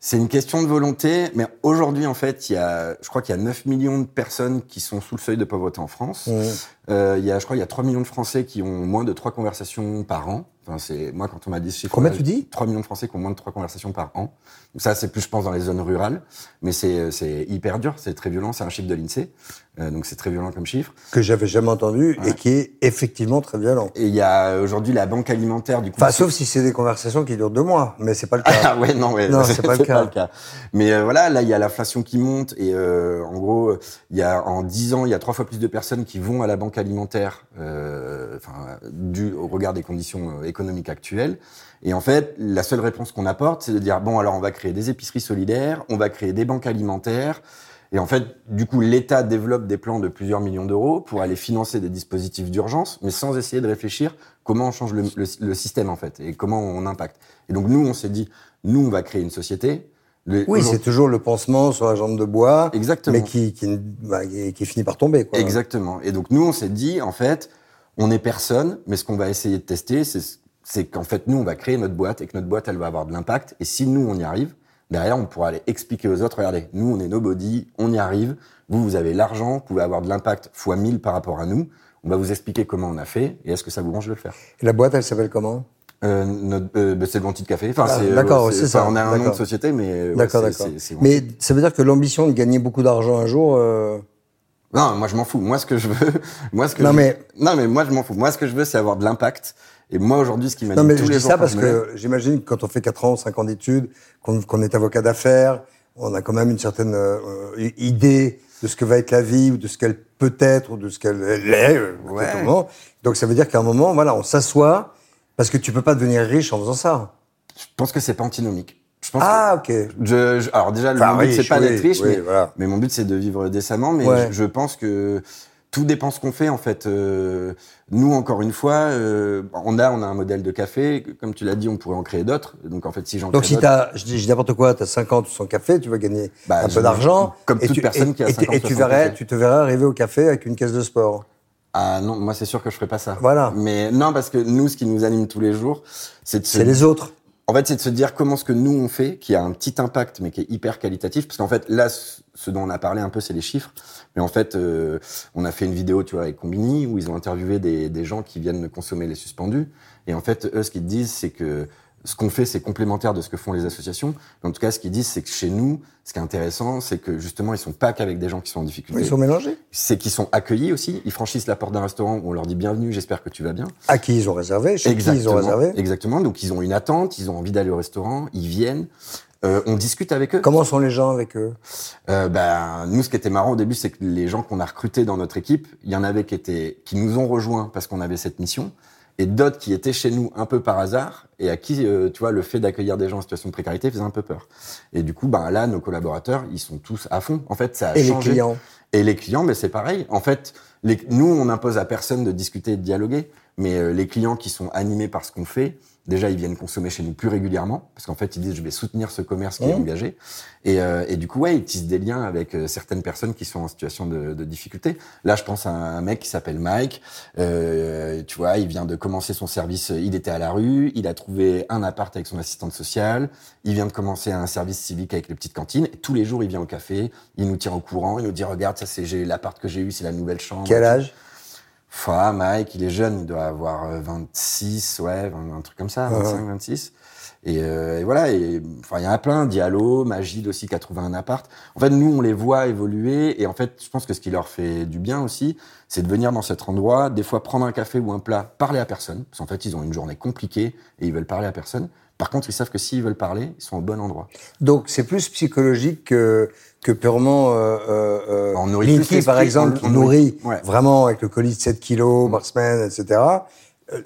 C'est 0.00 0.16
une 0.16 0.28
question 0.28 0.60
de 0.62 0.66
volonté, 0.68 1.26
mais 1.36 1.46
aujourd'hui, 1.62 2.06
en 2.06 2.14
fait, 2.14 2.50
il 2.50 2.54
y 2.54 2.56
a, 2.56 2.96
je 3.00 3.08
crois 3.08 3.22
qu'il 3.22 3.34
y 3.34 3.38
a 3.38 3.42
9 3.42 3.64
millions 3.66 3.98
de 4.00 4.06
personnes 4.06 4.62
qui 4.62 4.80
sont 4.80 5.00
sous 5.00 5.14
le 5.16 5.20
seuil 5.20 5.36
de 5.36 5.44
pauvreté 5.44 5.80
en 5.80 5.86
France. 5.88 6.26
Mmh. 6.26 6.42
Euh, 6.88 7.16
il 7.18 7.24
y 7.24 7.32
a, 7.32 7.38
je 7.38 7.44
crois, 7.44 7.56
il 7.56 7.60
y 7.60 7.62
a 7.62 7.66
3 7.66 7.84
millions 7.84 8.00
de 8.00 8.06
Français 8.06 8.44
qui 8.44 8.62
ont 8.62 8.86
moins 8.86 9.04
de 9.04 9.12
3 9.12 9.32
conversations 9.32 10.04
par 10.04 10.28
an. 10.28 10.44
Enfin, 10.66 10.78
c'est, 10.78 11.12
moi, 11.12 11.28
quand 11.28 11.46
on 11.46 11.50
m'a 11.50 11.60
dit 11.60 11.70
ce 11.70 11.78
chiffre. 11.80 11.94
Combien 11.94 12.10
tu 12.10 12.22
dis 12.22 12.46
3 12.50 12.66
millions 12.66 12.80
de 12.80 12.84
Français 12.84 13.08
qui 13.08 13.16
ont 13.16 13.20
moins 13.20 13.30
de 13.30 13.36
3 13.36 13.52
conversations 13.52 13.92
par 13.92 14.10
an. 14.14 14.32
Donc 14.74 14.82
ça, 14.82 14.94
c'est 14.94 15.08
plus, 15.12 15.20
je 15.20 15.28
pense, 15.28 15.44
dans 15.44 15.52
les 15.52 15.60
zones 15.60 15.80
rurales. 15.80 16.22
Mais 16.62 16.72
c'est, 16.72 17.10
c'est 17.10 17.44
hyper 17.48 17.78
dur, 17.78 17.94
c'est 17.96 18.14
très 18.14 18.30
violent, 18.30 18.52
c'est 18.52 18.64
un 18.64 18.68
chiffre 18.68 18.88
de 18.88 18.94
l'INSEE. 18.94 19.30
Euh, 19.78 19.90
donc 19.90 20.06
c'est 20.06 20.16
très 20.16 20.30
violent 20.30 20.50
comme 20.52 20.64
chiffre. 20.64 20.94
Que 21.12 21.20
j'avais 21.20 21.46
jamais 21.46 21.68
entendu 21.68 22.18
et 22.24 22.32
qui 22.32 22.48
est 22.48 22.72
effectivement 22.80 23.42
très 23.42 23.58
violent. 23.58 23.90
Et 23.94 24.06
il 24.06 24.14
y 24.14 24.22
a 24.22 24.58
aujourd'hui 24.58 24.94
la 24.94 25.04
banque 25.06 25.28
alimentaire, 25.28 25.82
du 25.82 25.90
coup. 25.90 25.98
Enfin, 26.00 26.10
sauf 26.10 26.30
si 26.30 26.46
c'est 26.46 26.62
des 26.62 26.72
conversations 26.72 27.24
qui 27.24 27.36
durent 27.36 27.50
deux 27.50 27.62
mois, 27.62 27.94
mais 27.98 28.14
c'est 28.14 28.26
pas 28.26 28.38
le 28.38 28.42
cas. 28.42 28.52
Ah 28.64 28.76
ouais, 28.76 28.94
non, 28.94 29.12
ouais, 29.12 29.28
Non, 29.28 29.44
c'est 29.44 29.62
pas 29.62 29.76
le 29.76 29.84
cas. 29.84 30.30
Mais 30.72 30.92
euh, 30.92 31.04
voilà, 31.04 31.28
là, 31.28 31.42
il 31.42 31.48
y 31.48 31.54
a 31.54 31.58
l'inflation 31.58 32.02
qui 32.02 32.18
monte 32.18 32.54
et 32.56 32.72
euh, 32.72 33.22
en 33.24 33.34
gros, 33.34 33.76
il 34.10 34.16
y 34.16 34.22
a 34.22 34.42
en 34.46 34.62
10 34.62 34.94
ans, 34.94 35.04
il 35.04 35.10
y 35.10 35.14
a 35.14 35.18
trois 35.18 35.34
fois 35.34 35.46
plus 35.46 35.58
de 35.58 35.66
personnes 35.66 36.04
qui 36.04 36.18
vont 36.18 36.42
à 36.42 36.46
la 36.46 36.56
banque 36.56 36.75
alimentaire, 36.78 37.44
euh, 37.58 38.36
enfin, 38.36 38.78
au 39.36 39.46
regard 39.46 39.72
des 39.72 39.82
conditions 39.82 40.40
euh, 40.40 40.44
économiques 40.44 40.88
actuelles. 40.88 41.38
Et 41.82 41.92
en 41.94 42.00
fait, 42.00 42.34
la 42.38 42.62
seule 42.62 42.80
réponse 42.80 43.12
qu'on 43.12 43.26
apporte, 43.26 43.62
c'est 43.62 43.72
de 43.72 43.78
dire 43.78 44.00
bon, 44.00 44.18
alors 44.18 44.34
on 44.34 44.40
va 44.40 44.50
créer 44.50 44.72
des 44.72 44.90
épiceries 44.90 45.20
solidaires, 45.20 45.84
on 45.88 45.96
va 45.96 46.08
créer 46.08 46.32
des 46.32 46.44
banques 46.44 46.66
alimentaires. 46.66 47.42
Et 47.92 47.98
en 48.00 48.06
fait, 48.06 48.24
du 48.48 48.66
coup, 48.66 48.80
l'État 48.80 49.22
développe 49.22 49.66
des 49.66 49.78
plans 49.78 50.00
de 50.00 50.08
plusieurs 50.08 50.40
millions 50.40 50.64
d'euros 50.66 51.00
pour 51.00 51.22
aller 51.22 51.36
financer 51.36 51.78
des 51.80 51.88
dispositifs 51.88 52.50
d'urgence, 52.50 52.98
mais 53.02 53.12
sans 53.12 53.36
essayer 53.38 53.62
de 53.62 53.68
réfléchir 53.68 54.16
comment 54.42 54.68
on 54.68 54.72
change 54.72 54.92
le, 54.92 55.02
le- 55.14 55.46
le 55.46 55.54
système, 55.54 55.88
en 55.88 55.96
fait, 55.96 56.18
et 56.20 56.34
comment 56.34 56.60
on 56.60 56.84
impacte. 56.86 57.16
Et 57.48 57.52
donc, 57.52 57.68
nous, 57.68 57.86
on 57.86 57.94
s'est 57.94 58.08
dit, 58.08 58.28
nous, 58.64 58.84
on 58.84 58.90
va 58.90 59.02
créer 59.02 59.22
une 59.22 59.30
société. 59.30 59.88
Oui, 60.26 60.62
c'est 60.62 60.80
toujours 60.80 61.08
le 61.08 61.18
pansement 61.20 61.72
sur 61.72 61.86
la 61.86 61.94
jambe 61.94 62.18
de 62.18 62.24
bois, 62.24 62.70
Exactement. 62.72 63.16
mais 63.16 63.22
qui, 63.22 63.52
qui, 63.52 63.78
bah, 63.78 64.26
qui- 64.26 64.66
finit 64.66 64.82
par 64.84 64.96
tomber. 64.96 65.24
Quoi. 65.24 65.38
Exactement. 65.38 66.00
Et 66.02 66.10
donc, 66.12 66.30
nous, 66.30 66.44
on 66.44 66.52
s'est 66.52 66.68
dit, 66.68 67.00
en 67.00 67.12
fait, 67.12 67.48
on 67.96 68.10
est 68.10 68.18
personne, 68.18 68.78
mais 68.86 68.96
ce 68.96 69.04
qu'on 69.04 69.16
va 69.16 69.28
essayer 69.28 69.58
de 69.58 69.62
tester, 69.62 70.04
c'est 70.04 70.20
c'est 70.68 70.86
qu'en 70.86 71.04
fait, 71.04 71.28
nous, 71.28 71.36
on 71.38 71.44
va 71.44 71.54
créer 71.54 71.76
notre 71.76 71.94
boîte 71.94 72.22
et 72.22 72.26
que 72.26 72.36
notre 72.36 72.48
boîte, 72.48 72.66
elle 72.66 72.76
va 72.76 72.86
avoir 72.86 73.06
de 73.06 73.12
l'impact. 73.12 73.54
Et 73.60 73.64
si 73.64 73.86
nous, 73.86 74.04
on 74.10 74.16
y 74.18 74.24
arrive, 74.24 74.52
derrière, 74.90 75.16
on 75.16 75.24
pourra 75.24 75.48
aller 75.48 75.62
expliquer 75.68 76.08
aux 76.08 76.22
autres, 76.22 76.38
regardez, 76.38 76.66
nous, 76.72 76.92
on 76.92 76.98
est 76.98 77.06
nobody, 77.06 77.68
on 77.78 77.92
y 77.92 77.98
arrive. 77.98 78.34
Vous, 78.68 78.82
vous 78.82 78.96
avez 78.96 79.14
l'argent, 79.14 79.54
vous 79.54 79.60
pouvez 79.60 79.82
avoir 79.82 80.02
de 80.02 80.08
l'impact 80.08 80.50
fois 80.52 80.74
1000 80.74 80.98
par 81.00 81.12
rapport 81.12 81.38
à 81.38 81.46
nous. 81.46 81.68
On 82.02 82.08
va 82.08 82.16
vous 82.16 82.32
expliquer 82.32 82.66
comment 82.66 82.88
on 82.88 82.96
a 82.98 83.04
fait 83.04 83.36
et 83.44 83.52
est-ce 83.52 83.62
que 83.62 83.70
ça 83.70 83.80
vous 83.80 83.92
branche 83.92 84.06
de 84.06 84.10
le 84.10 84.16
faire. 84.16 84.34
Et 84.60 84.66
la 84.66 84.72
boîte, 84.72 84.94
elle 84.94 85.04
s'appelle 85.04 85.30
comment? 85.30 85.64
Euh, 86.04 86.24
notre, 86.26 86.66
euh, 86.76 86.94
bah, 86.94 87.06
c'est 87.10 87.18
le 87.20 87.24
Wanted 87.24 87.46
Café. 87.46 87.68
Enfin, 87.70 87.86
Ah, 87.88 87.98
c'est, 88.00 88.14
d'accord, 88.14 88.52
c'est- 88.52 88.66
ça, 88.66 88.82
enfin, 88.82 88.90
On 88.92 88.96
a 88.96 89.02
un 89.02 89.16
nom 89.18 89.30
de 89.30 89.34
société, 89.34 89.72
mais 89.72 90.10
ouais, 90.10 90.14
D'accord, 90.14 90.42
d'accord. 90.42 90.68
Mais 91.00 91.22
ça 91.38 91.54
veut 91.54 91.60
dire 91.62 91.72
que 91.72 91.80
l'ambition 91.82 92.26
de 92.26 92.32
gagner 92.32 92.58
beaucoup 92.58 92.82
d'argent 92.82 93.18
un 93.18 93.26
jour. 93.26 93.56
euh, 93.56 93.98
Non, 94.74 94.94
moi 94.96 95.08
je 95.08 95.16
m'en 95.16 95.24
fous. 95.24 95.38
Moi 95.40 95.58
ce 95.58 95.64
que 95.64 95.78
je 95.78 95.88
veux, 95.88 96.12
moi 96.52 96.68
ce 96.68 96.74
que 96.76 96.82
Non, 96.82 96.90
je- 96.90 96.96
mais- 96.96 97.18
non 97.38 97.56
mais 97.56 97.66
moi 97.66 97.84
je 97.88 97.92
m'en 97.92 98.02
fous. 98.02 98.12
Moi 98.14 98.30
ce 98.30 98.36
que 98.36 98.46
je 98.46 98.54
veux 98.54 98.64
c'est 98.66 98.76
avoir 98.76 98.96
de 98.96 99.04
l'impact. 99.04 99.54
Et 99.90 99.98
moi 99.98 100.18
aujourd'hui 100.18 100.50
ce 100.50 100.56
qui 100.56 100.66
Non, 100.66 100.74
m'anime 100.74 100.86
mais 100.88 100.94
tous 100.96 101.06
je 101.06 101.10
les 101.12 101.16
dis 101.16 101.22
jours 101.22 101.30
ça 101.30 101.38
parce 101.38 101.52
je 101.52 101.58
que 101.60 101.90
j'imagine 101.94 102.40
que 102.40 102.44
quand 102.44 102.62
on 102.62 102.68
fait 102.68 102.80
4 102.82 103.04
ans, 103.06 103.16
5 103.16 103.38
ans 103.38 103.44
d'études, 103.44 103.88
qu'on 104.22 104.60
est 104.62 104.74
avocat 104.74 105.00
d'affaires, 105.00 105.62
on 105.94 106.12
a 106.12 106.20
quand 106.20 106.32
même 106.34 106.50
une 106.50 106.58
certaine 106.58 106.94
euh, 106.94 107.16
euh, 107.56 107.70
idée 107.78 108.40
de 108.62 108.68
ce 108.68 108.76
que 108.76 108.84
va 108.84 108.98
être 108.98 109.12
la 109.12 109.22
vie, 109.22 109.50
ou 109.52 109.56
de 109.56 109.68
ce 109.68 109.78
qu'elle 109.78 109.96
peut 109.96 110.34
être, 110.40 110.72
ou 110.72 110.76
de 110.76 110.88
ce 110.90 110.98
qu'elle 110.98 111.22
est. 111.22 111.76
euh, 111.76 111.92
Ouais. 112.10 112.26
Donc 113.02 113.16
ça 113.16 113.26
veut 113.26 113.34
dire 113.34 113.48
qu'à 113.48 113.60
un 113.60 113.62
moment, 113.62 113.94
voilà, 113.94 114.14
on 114.14 114.22
s'assoit, 114.24 114.94
parce 115.36 115.50
que 115.50 115.58
tu 115.58 115.72
peux 115.72 115.82
pas 115.82 115.94
devenir 115.94 116.22
riche 116.22 116.52
en 116.52 116.58
faisant 116.58 116.74
ça. 116.74 117.12
je 117.58 117.64
pense 117.76 117.92
que 117.92 118.00
c'est 118.00 118.14
pas 118.14 118.24
antinomique. 118.24 118.80
Je 119.02 119.10
pense 119.10 119.22
Ah, 119.24 119.56
ok. 119.58 119.72
je, 120.02 120.40
je- 120.40 120.50
alors 120.52 120.72
déjà 120.72 120.92
Enfin, 120.92 121.16
le 121.20 121.26
but 121.26 121.32
c'est 121.34 121.48
pas 121.48 121.60
oui, 121.60 121.68
d'être 121.68 121.80
riche, 121.82 122.00
oui, 122.00 122.08
mais, 122.16 122.20
voilà. 122.20 122.52
mais 122.56 122.66
mon 122.66 122.78
but 122.78 122.90
c'est 122.90 123.04
de 123.04 123.14
vivre 123.14 123.48
décemment. 123.48 123.92
Mais 123.92 124.06
Ouais. 124.06 124.26
je, 124.28 124.32
je 124.32 124.44
pense 124.44 124.76
que 124.76 125.22
tout 125.70 125.84
dépend 125.84 126.10
ce 126.10 126.18
qu'on 126.18 126.32
fait 126.32 126.48
en 126.48 126.56
fait. 126.58 126.86
Euh, 126.86 127.52
nous 127.90 128.12
encore 128.14 128.40
une 128.42 128.52
fois, 128.52 128.72
euh, 128.74 129.42
on 129.52 129.78
a 129.78 129.90
on 129.92 130.02
a 130.02 130.06
un 130.06 130.14
modèle 130.14 130.42
de 130.42 130.50
café. 130.50 131.04
Comme 131.20 131.34
tu 131.34 131.44
l'as 131.44 131.54
dit, 131.54 131.68
on 131.68 131.76
pourrait 131.76 131.96
en 131.96 132.02
créer 132.02 132.24
d'autres. 132.24 132.56
Donc 132.64 132.84
en 132.86 132.92
fait 132.92 133.06
si 133.06 133.18
j'en 133.18 133.30
Donc 133.30 133.44
si 133.44 133.58
t'as, 133.58 133.90
je 133.94 134.04
dis 134.04 134.26
n'importe 134.26 134.54
quoi, 134.54 134.74
t'as 134.74 134.86
50 134.86 135.26
ou 135.28 135.30
100 135.30 135.46
cafés, 135.46 135.78
tu 135.78 135.88
vas 135.90 135.98
gagner 135.98 136.32
Bah, 136.48 136.60
un 136.64 136.68
peu 136.68 136.82
d'argent. 136.82 137.34
comme 137.44 137.58
et 137.60 137.66
toute 137.68 137.76
tu- 137.76 137.82
personne 137.82 138.10
et- 138.10 138.14
qui 138.14 138.24
a 138.24 138.28
et 138.28 138.32
tu- 138.32 138.40
50, 138.40 138.54
Et 138.56 138.60
tu 138.60 138.66
60 138.74 138.78
verrais, 138.90 139.14
tu 139.14 139.26
te 139.26 139.34
verrais 139.34 139.60
arriver 139.62 139.84
au 139.84 139.92
café 139.92 140.26
avec 140.28 140.46
une 140.46 140.56
caisse 140.56 140.72
de 140.72 140.80
sport. 140.82 141.24
Ah 141.78 142.00
non, 142.00 142.16
moi 142.16 142.32
c'est 142.32 142.46
sûr 142.46 142.62
que 142.62 142.70
je 142.70 142.76
ferai 142.76 142.86
pas 142.86 142.98
ça. 142.98 143.18
Voilà. 143.20 143.52
Mais 143.54 143.90
non 143.90 144.12
parce 144.14 144.30
que 144.30 144.38
nous 144.38 144.68
ce 144.68 144.78
qui 144.78 144.86
nous 144.86 145.04
anime 145.04 145.28
tous 145.28 145.40
les 145.40 145.52
jours, 145.52 145.82
c'est 146.24 146.40
de 146.40 146.46
se 146.46 146.58
C'est 146.58 146.64
les 146.64 146.82
autres. 146.82 147.12
En 147.48 147.54
fait, 147.54 147.68
c'est 147.68 147.76
de 147.76 147.80
se 147.80 147.90
dire 147.90 148.14
comment 148.14 148.36
ce 148.36 148.44
que 148.44 148.52
nous 148.52 148.72
on 148.72 148.88
fait, 148.88 149.18
qui 149.18 149.36
a 149.36 149.42
un 149.42 149.52
petit 149.52 149.74
impact, 149.78 150.20
mais 150.20 150.32
qui 150.32 150.40
est 150.40 150.50
hyper 150.50 150.80
qualitatif. 150.80 151.28
Parce 151.28 151.36
qu'en 151.36 151.46
fait, 151.46 151.68
là, 151.68 151.88
ce 151.88 152.22
ce 152.36 152.50
dont 152.50 152.62
on 152.62 152.70
a 152.70 152.78
parlé 152.78 153.00
un 153.00 153.08
peu, 153.08 153.20
c'est 153.20 153.32
les 153.32 153.40
chiffres. 153.40 153.72
Mais 154.14 154.22
en 154.22 154.28
fait, 154.28 154.54
euh, 154.54 154.98
on 155.34 155.44
a 155.44 155.52
fait 155.52 155.64
une 155.64 155.74
vidéo, 155.74 156.02
tu 156.02 156.14
vois, 156.14 156.24
avec 156.24 156.36
Combini, 156.36 156.86
où 156.86 156.98
ils 156.98 157.10
ont 157.10 157.16
interviewé 157.16 157.58
des, 157.58 157.88
des 157.88 158.04
gens 158.04 158.22
qui 158.22 158.40
viennent 158.40 158.68
consommer 158.68 159.06
les 159.06 159.14
suspendus. 159.14 159.68
Et 160.06 160.14
en 160.14 160.20
fait, 160.20 160.48
eux, 160.54 160.62
ce 160.62 160.70
qu'ils 160.70 160.84
disent, 160.84 161.12
c'est 161.12 161.30
que 161.30 161.66
ce 162.06 162.14
qu'on 162.14 162.30
fait, 162.30 162.46
c'est 162.46 162.60
complémentaire 162.60 163.12
de 163.12 163.20
ce 163.20 163.28
que 163.28 163.36
font 163.36 163.52
les 163.52 163.66
associations. 163.66 164.14
Mais 164.42 164.48
en 164.48 164.52
tout 164.52 164.60
cas, 164.60 164.70
ce 164.70 164.78
qu'ils 164.78 164.92
disent, 164.92 165.08
c'est 165.08 165.22
que 165.22 165.28
chez 165.28 165.50
nous, 165.50 165.80
ce 166.04 166.12
qui 166.12 166.20
est 166.20 166.22
intéressant, 166.22 166.80
c'est 166.80 166.98
que 166.98 167.18
justement, 167.18 167.52
ils 167.52 167.58
sont 167.58 167.72
pas 167.72 167.92
qu'avec 167.92 168.20
des 168.20 168.28
gens 168.28 168.40
qui 168.40 168.52
sont 168.52 168.60
en 168.60 168.64
difficulté. 168.64 169.02
Ils 169.02 169.06
sont 169.06 169.18
mélangés. 169.18 169.58
C'est 169.72 169.98
qu'ils 169.98 170.12
sont 170.12 170.28
accueillis 170.30 170.72
aussi. 170.72 171.02
Ils 171.04 171.10
franchissent 171.10 171.48
la 171.48 171.56
porte 171.56 171.72
d'un 171.72 171.82
restaurant 171.82 172.20
où 172.22 172.30
on 172.30 172.32
leur 172.32 172.46
dit 172.46 172.54
bienvenue, 172.54 172.92
j'espère 172.92 173.24
que 173.24 173.28
tu 173.28 173.42
vas 173.42 173.52
bien. 173.52 173.66
À 173.88 173.98
qui 173.98 174.16
ils 174.16 174.30
ont 174.30 174.34
réservé 174.34 174.78
Chez 174.78 174.96
qui 174.96 175.04
ils 175.10 175.28
ont 175.28 175.34
réservé 175.34 175.72
Exactement. 175.76 176.20
Donc 176.20 176.42
ils 176.44 176.52
ont 176.52 176.62
une 176.62 176.72
attente, 176.72 177.18
ils 177.18 177.28
ont 177.28 177.36
envie 177.36 177.52
d'aller 177.52 177.70
au 177.70 177.76
restaurant, 177.76 178.26
ils 178.32 178.46
viennent. 178.46 178.86
Euh, 179.44 179.60
on 179.66 179.76
discute 179.76 180.12
avec 180.12 180.34
eux. 180.34 180.40
Comment 180.40 180.64
sont 180.64 180.78
les 180.78 180.90
gens 180.90 181.10
avec 181.10 181.36
eux? 181.36 181.54
Euh, 182.08 182.28
ben, 182.28 182.86
nous, 182.86 183.02
ce 183.02 183.10
qui 183.10 183.16
était 183.16 183.30
marrant 183.30 183.52
au 183.52 183.56
début, 183.56 183.74
c'est 183.74 183.90
que 183.90 183.98
les 184.00 184.28
gens 184.28 184.42
qu'on 184.42 184.60
a 184.60 184.64
recrutés 184.64 185.04
dans 185.04 185.16
notre 185.16 185.36
équipe, 185.36 185.68
il 185.84 185.90
y 185.90 185.96
en 185.96 186.04
avait 186.04 186.24
qui 186.24 186.34
étaient, 186.34 186.78
qui 186.84 186.96
nous 186.96 187.18
ont 187.18 187.26
rejoints 187.26 187.70
parce 187.72 187.86
qu'on 187.86 188.00
avait 188.00 188.16
cette 188.16 188.38
mission, 188.38 188.72
et 189.18 189.26
d'autres 189.26 189.58
qui 189.58 189.72
étaient 189.72 189.92
chez 189.92 190.10
nous 190.10 190.30
un 190.36 190.46
peu 190.46 190.60
par 190.60 190.78
hasard 190.78 191.26
et 191.38 191.50
à 191.50 191.56
qui, 191.56 191.86
euh, 191.86 192.10
tu 192.10 192.20
vois, 192.20 192.32
le 192.32 192.42
fait 192.42 192.60
d'accueillir 192.60 192.96
des 192.96 193.08
gens 193.08 193.18
en 193.18 193.22
situation 193.22 193.48
de 193.48 193.52
précarité 193.52 193.90
faisait 193.90 194.02
un 194.02 194.10
peu 194.10 194.22
peur. 194.22 194.48
Et 194.92 195.02
du 195.02 195.14
coup, 195.14 195.28
ben 195.28 195.50
là, 195.50 195.66
nos 195.66 195.80
collaborateurs, 195.80 196.44
ils 196.52 196.58
sont 196.58 196.78
tous 196.78 197.08
à 197.10 197.20
fond. 197.20 197.42
En 197.48 197.54
fait, 197.54 197.76
ça 197.76 197.90
a 197.90 197.96
Et 197.96 198.02
les 198.02 198.08
changé. 198.08 198.30
clients 198.30 198.56
Et 198.92 199.02
les 199.02 199.16
clients, 199.16 199.42
mais 199.42 199.54
c'est 199.54 199.68
pareil. 199.68 200.06
En 200.08 200.20
fait, 200.20 200.54
les, 200.82 200.98
nous, 201.10 201.26
on 201.26 201.48
impose 201.48 201.78
à 201.78 201.84
personne 201.84 202.24
de 202.24 202.32
discuter 202.32 202.72
et 202.72 202.76
de 202.76 202.82
dialoguer, 202.82 203.30
mais 203.56 203.76
euh, 203.76 203.92
les 203.92 204.06
clients 204.06 204.36
qui 204.36 204.50
sont 204.50 204.68
animés 204.70 205.08
par 205.08 205.24
ce 205.24 205.32
qu'on 205.32 205.44
fait, 205.44 205.78
déjà, 206.06 206.30
ils 206.30 206.36
viennent 206.36 206.56
consommer 206.56 206.90
chez 206.90 207.02
nous 207.02 207.12
plus 207.12 207.28
régulièrement, 207.28 207.90
parce 207.94 208.06
qu'en 208.06 208.14
fait, 208.14 208.36
ils 208.36 208.40
disent, 208.42 208.54
je 208.54 208.62
vais 208.62 208.70
soutenir 208.70 209.10
ce 209.10 209.22
commerce 209.22 209.58
qui 209.58 209.64
est 209.64 209.74
Mmh. 209.74 209.80
engagé. 209.80 210.16
Et, 210.64 210.80
euh, 210.80 211.04
et 211.08 211.16
du 211.16 211.28
coup, 211.28 211.40
ouais, 211.40 211.56
ils 211.56 211.64
tissent 211.64 211.86
des 211.86 211.98
liens 211.98 212.22
avec 212.22 212.54
euh, 212.54 212.66
certaines 212.66 213.02
personnes 213.02 213.34
qui 213.34 213.44
sont 213.44 213.60
en 213.60 213.68
situation 213.68 214.06
de, 214.06 214.34
de 214.34 214.44
difficulté. 214.44 214.98
Là, 215.24 215.36
je 215.36 215.44
pense 215.44 215.66
à 215.66 215.70
un 215.70 216.00
mec 216.00 216.18
qui 216.20 216.28
s'appelle 216.28 216.58
Mike. 216.58 217.02
Euh, 217.38 218.22
tu 218.26 218.36
vois, 218.38 218.58
il 218.58 218.66
vient 218.66 218.84
de 218.84 218.96
commencer 218.96 219.32
son 219.32 219.46
service. 219.46 219.90
Il 219.90 220.14
était 220.14 220.30
à 220.30 220.38
la 220.38 220.50
rue. 220.50 220.92
Il 220.94 221.06
a 221.06 221.14
trouvé 221.14 221.66
un 221.68 221.82
appart 221.82 222.14
avec 222.16 222.26
son 222.26 222.38
assistante 222.38 222.72
sociale. 222.72 223.28
Il 223.64 223.74
vient 223.74 223.86
de 223.86 223.92
commencer 223.92 224.32
un 224.32 224.46
service 224.46 224.78
civique 224.78 225.12
avec 225.14 225.28
les 225.28 225.34
petites 225.34 225.54
cantines. 225.54 225.86
Et 225.86 225.96
tous 225.96 226.14
les 226.14 226.24
jours, 226.24 226.42
il 226.42 226.48
vient 226.48 226.60
au 226.60 226.66
café. 226.66 227.12
Il 227.36 227.46
nous 227.48 227.56
tient 227.56 227.72
au 227.72 227.80
courant. 227.80 228.18
Il 228.18 228.24
nous 228.24 228.32
dit, 228.32 228.44
regarde, 228.44 228.76
ça 228.78 228.86
c'est 228.86 229.04
j'ai 229.04 229.24
l'appart 229.24 229.58
que 229.60 229.68
j'ai 229.68 229.80
eu, 229.82 229.92
c'est 229.92 230.04
la 230.04 230.12
nouvelle 230.12 230.40
chambre. 230.40 230.64
Quel 230.66 230.82
âge? 230.84 231.14
Fa, 231.96 232.30
Mike, 232.30 232.74
il 232.74 232.84
est 232.84 232.90
jeune, 232.90 233.20
il 233.20 233.26
doit 233.26 233.44
avoir 233.44 233.90
26, 234.02 235.00
ouais, 235.00 235.32
un 235.34 235.60
truc 235.62 235.78
comme 235.78 235.88
ça, 235.88 236.08
25, 236.10 236.44
26. 236.46 236.92
Et, 237.44 237.58
euh, 237.62 238.00
et, 238.00 238.04
voilà, 238.04 238.30
et 238.30 238.62
enfin 238.80 238.98
il 238.98 239.04
y 239.04 239.08
en 239.08 239.12
a 239.12 239.18
plein, 239.18 239.46
Diallo, 239.46 240.04
Magid 240.04 240.46
aussi 240.46 240.68
qui 240.68 240.74
a 240.74 240.78
trouvé 240.78 241.00
un 241.00 241.14
appart. 241.14 241.48
En 241.74 241.80
fait, 241.80 241.88
nous 241.88 242.18
on 242.18 242.20
les 242.20 242.34
voit 242.34 242.66
évoluer 242.66 243.40
et 243.40 243.46
en 243.46 243.54
fait, 243.54 243.82
je 243.82 243.88
pense 243.88 244.04
que 244.04 244.12
ce 244.12 244.20
qui 244.20 244.30
leur 244.30 244.46
fait 244.46 244.84
du 244.84 244.98
bien 244.98 245.22
aussi, 245.22 245.56
c'est 245.88 246.02
de 246.02 246.08
venir 246.08 246.32
dans 246.32 246.42
cet 246.42 246.68
endroit, 246.68 247.08
des 247.08 247.22
fois 247.22 247.42
prendre 247.42 247.64
un 247.64 247.72
café 247.72 247.98
ou 247.98 248.12
un 248.12 248.18
plat, 248.18 248.44
parler 248.58 248.78
à 248.78 248.84
personne, 248.84 249.24
parce 249.24 249.38
qu'en 249.38 249.46
fait 249.46 249.64
ils 249.64 249.74
ont 249.74 249.82
une 249.82 249.94
journée 249.94 250.16
compliquée 250.16 250.76
et 250.98 251.06
ils 251.06 251.14
veulent 251.14 251.26
parler 251.26 251.46
à 251.46 251.52
personne. 251.52 251.88
Par 252.18 252.30
contre, 252.30 252.48
ils 252.48 252.52
savent 252.52 252.70
que 252.70 252.78
s'ils 252.78 253.02
veulent 253.02 253.16
parler, 253.16 253.52
ils 253.58 253.62
sont 253.62 253.76
au 253.76 253.82
bon 253.82 254.00
endroit. 254.00 254.28
Donc 254.60 254.84
c'est 254.86 255.04
plus 255.04 255.28
psychologique 255.28 256.04
que 256.04 256.50
que 256.82 256.92
purement 256.92 257.52
euh, 257.52 257.76
euh, 257.88 258.54
on 258.56 258.68
nourrit 258.68 258.98
Linky, 258.98 259.22
par 259.22 259.40
exemple, 259.40 259.78
qui 259.78 259.88
nourrit 259.88 260.38
vraiment 260.64 261.06
avec 261.06 261.20
le 261.20 261.28
colis 261.28 261.54
de 261.54 261.60
7 261.60 261.80
kilos 261.80 262.30
par 262.30 262.46
semaine, 262.46 262.86
etc. 262.86 263.20
Euh, 263.92 264.00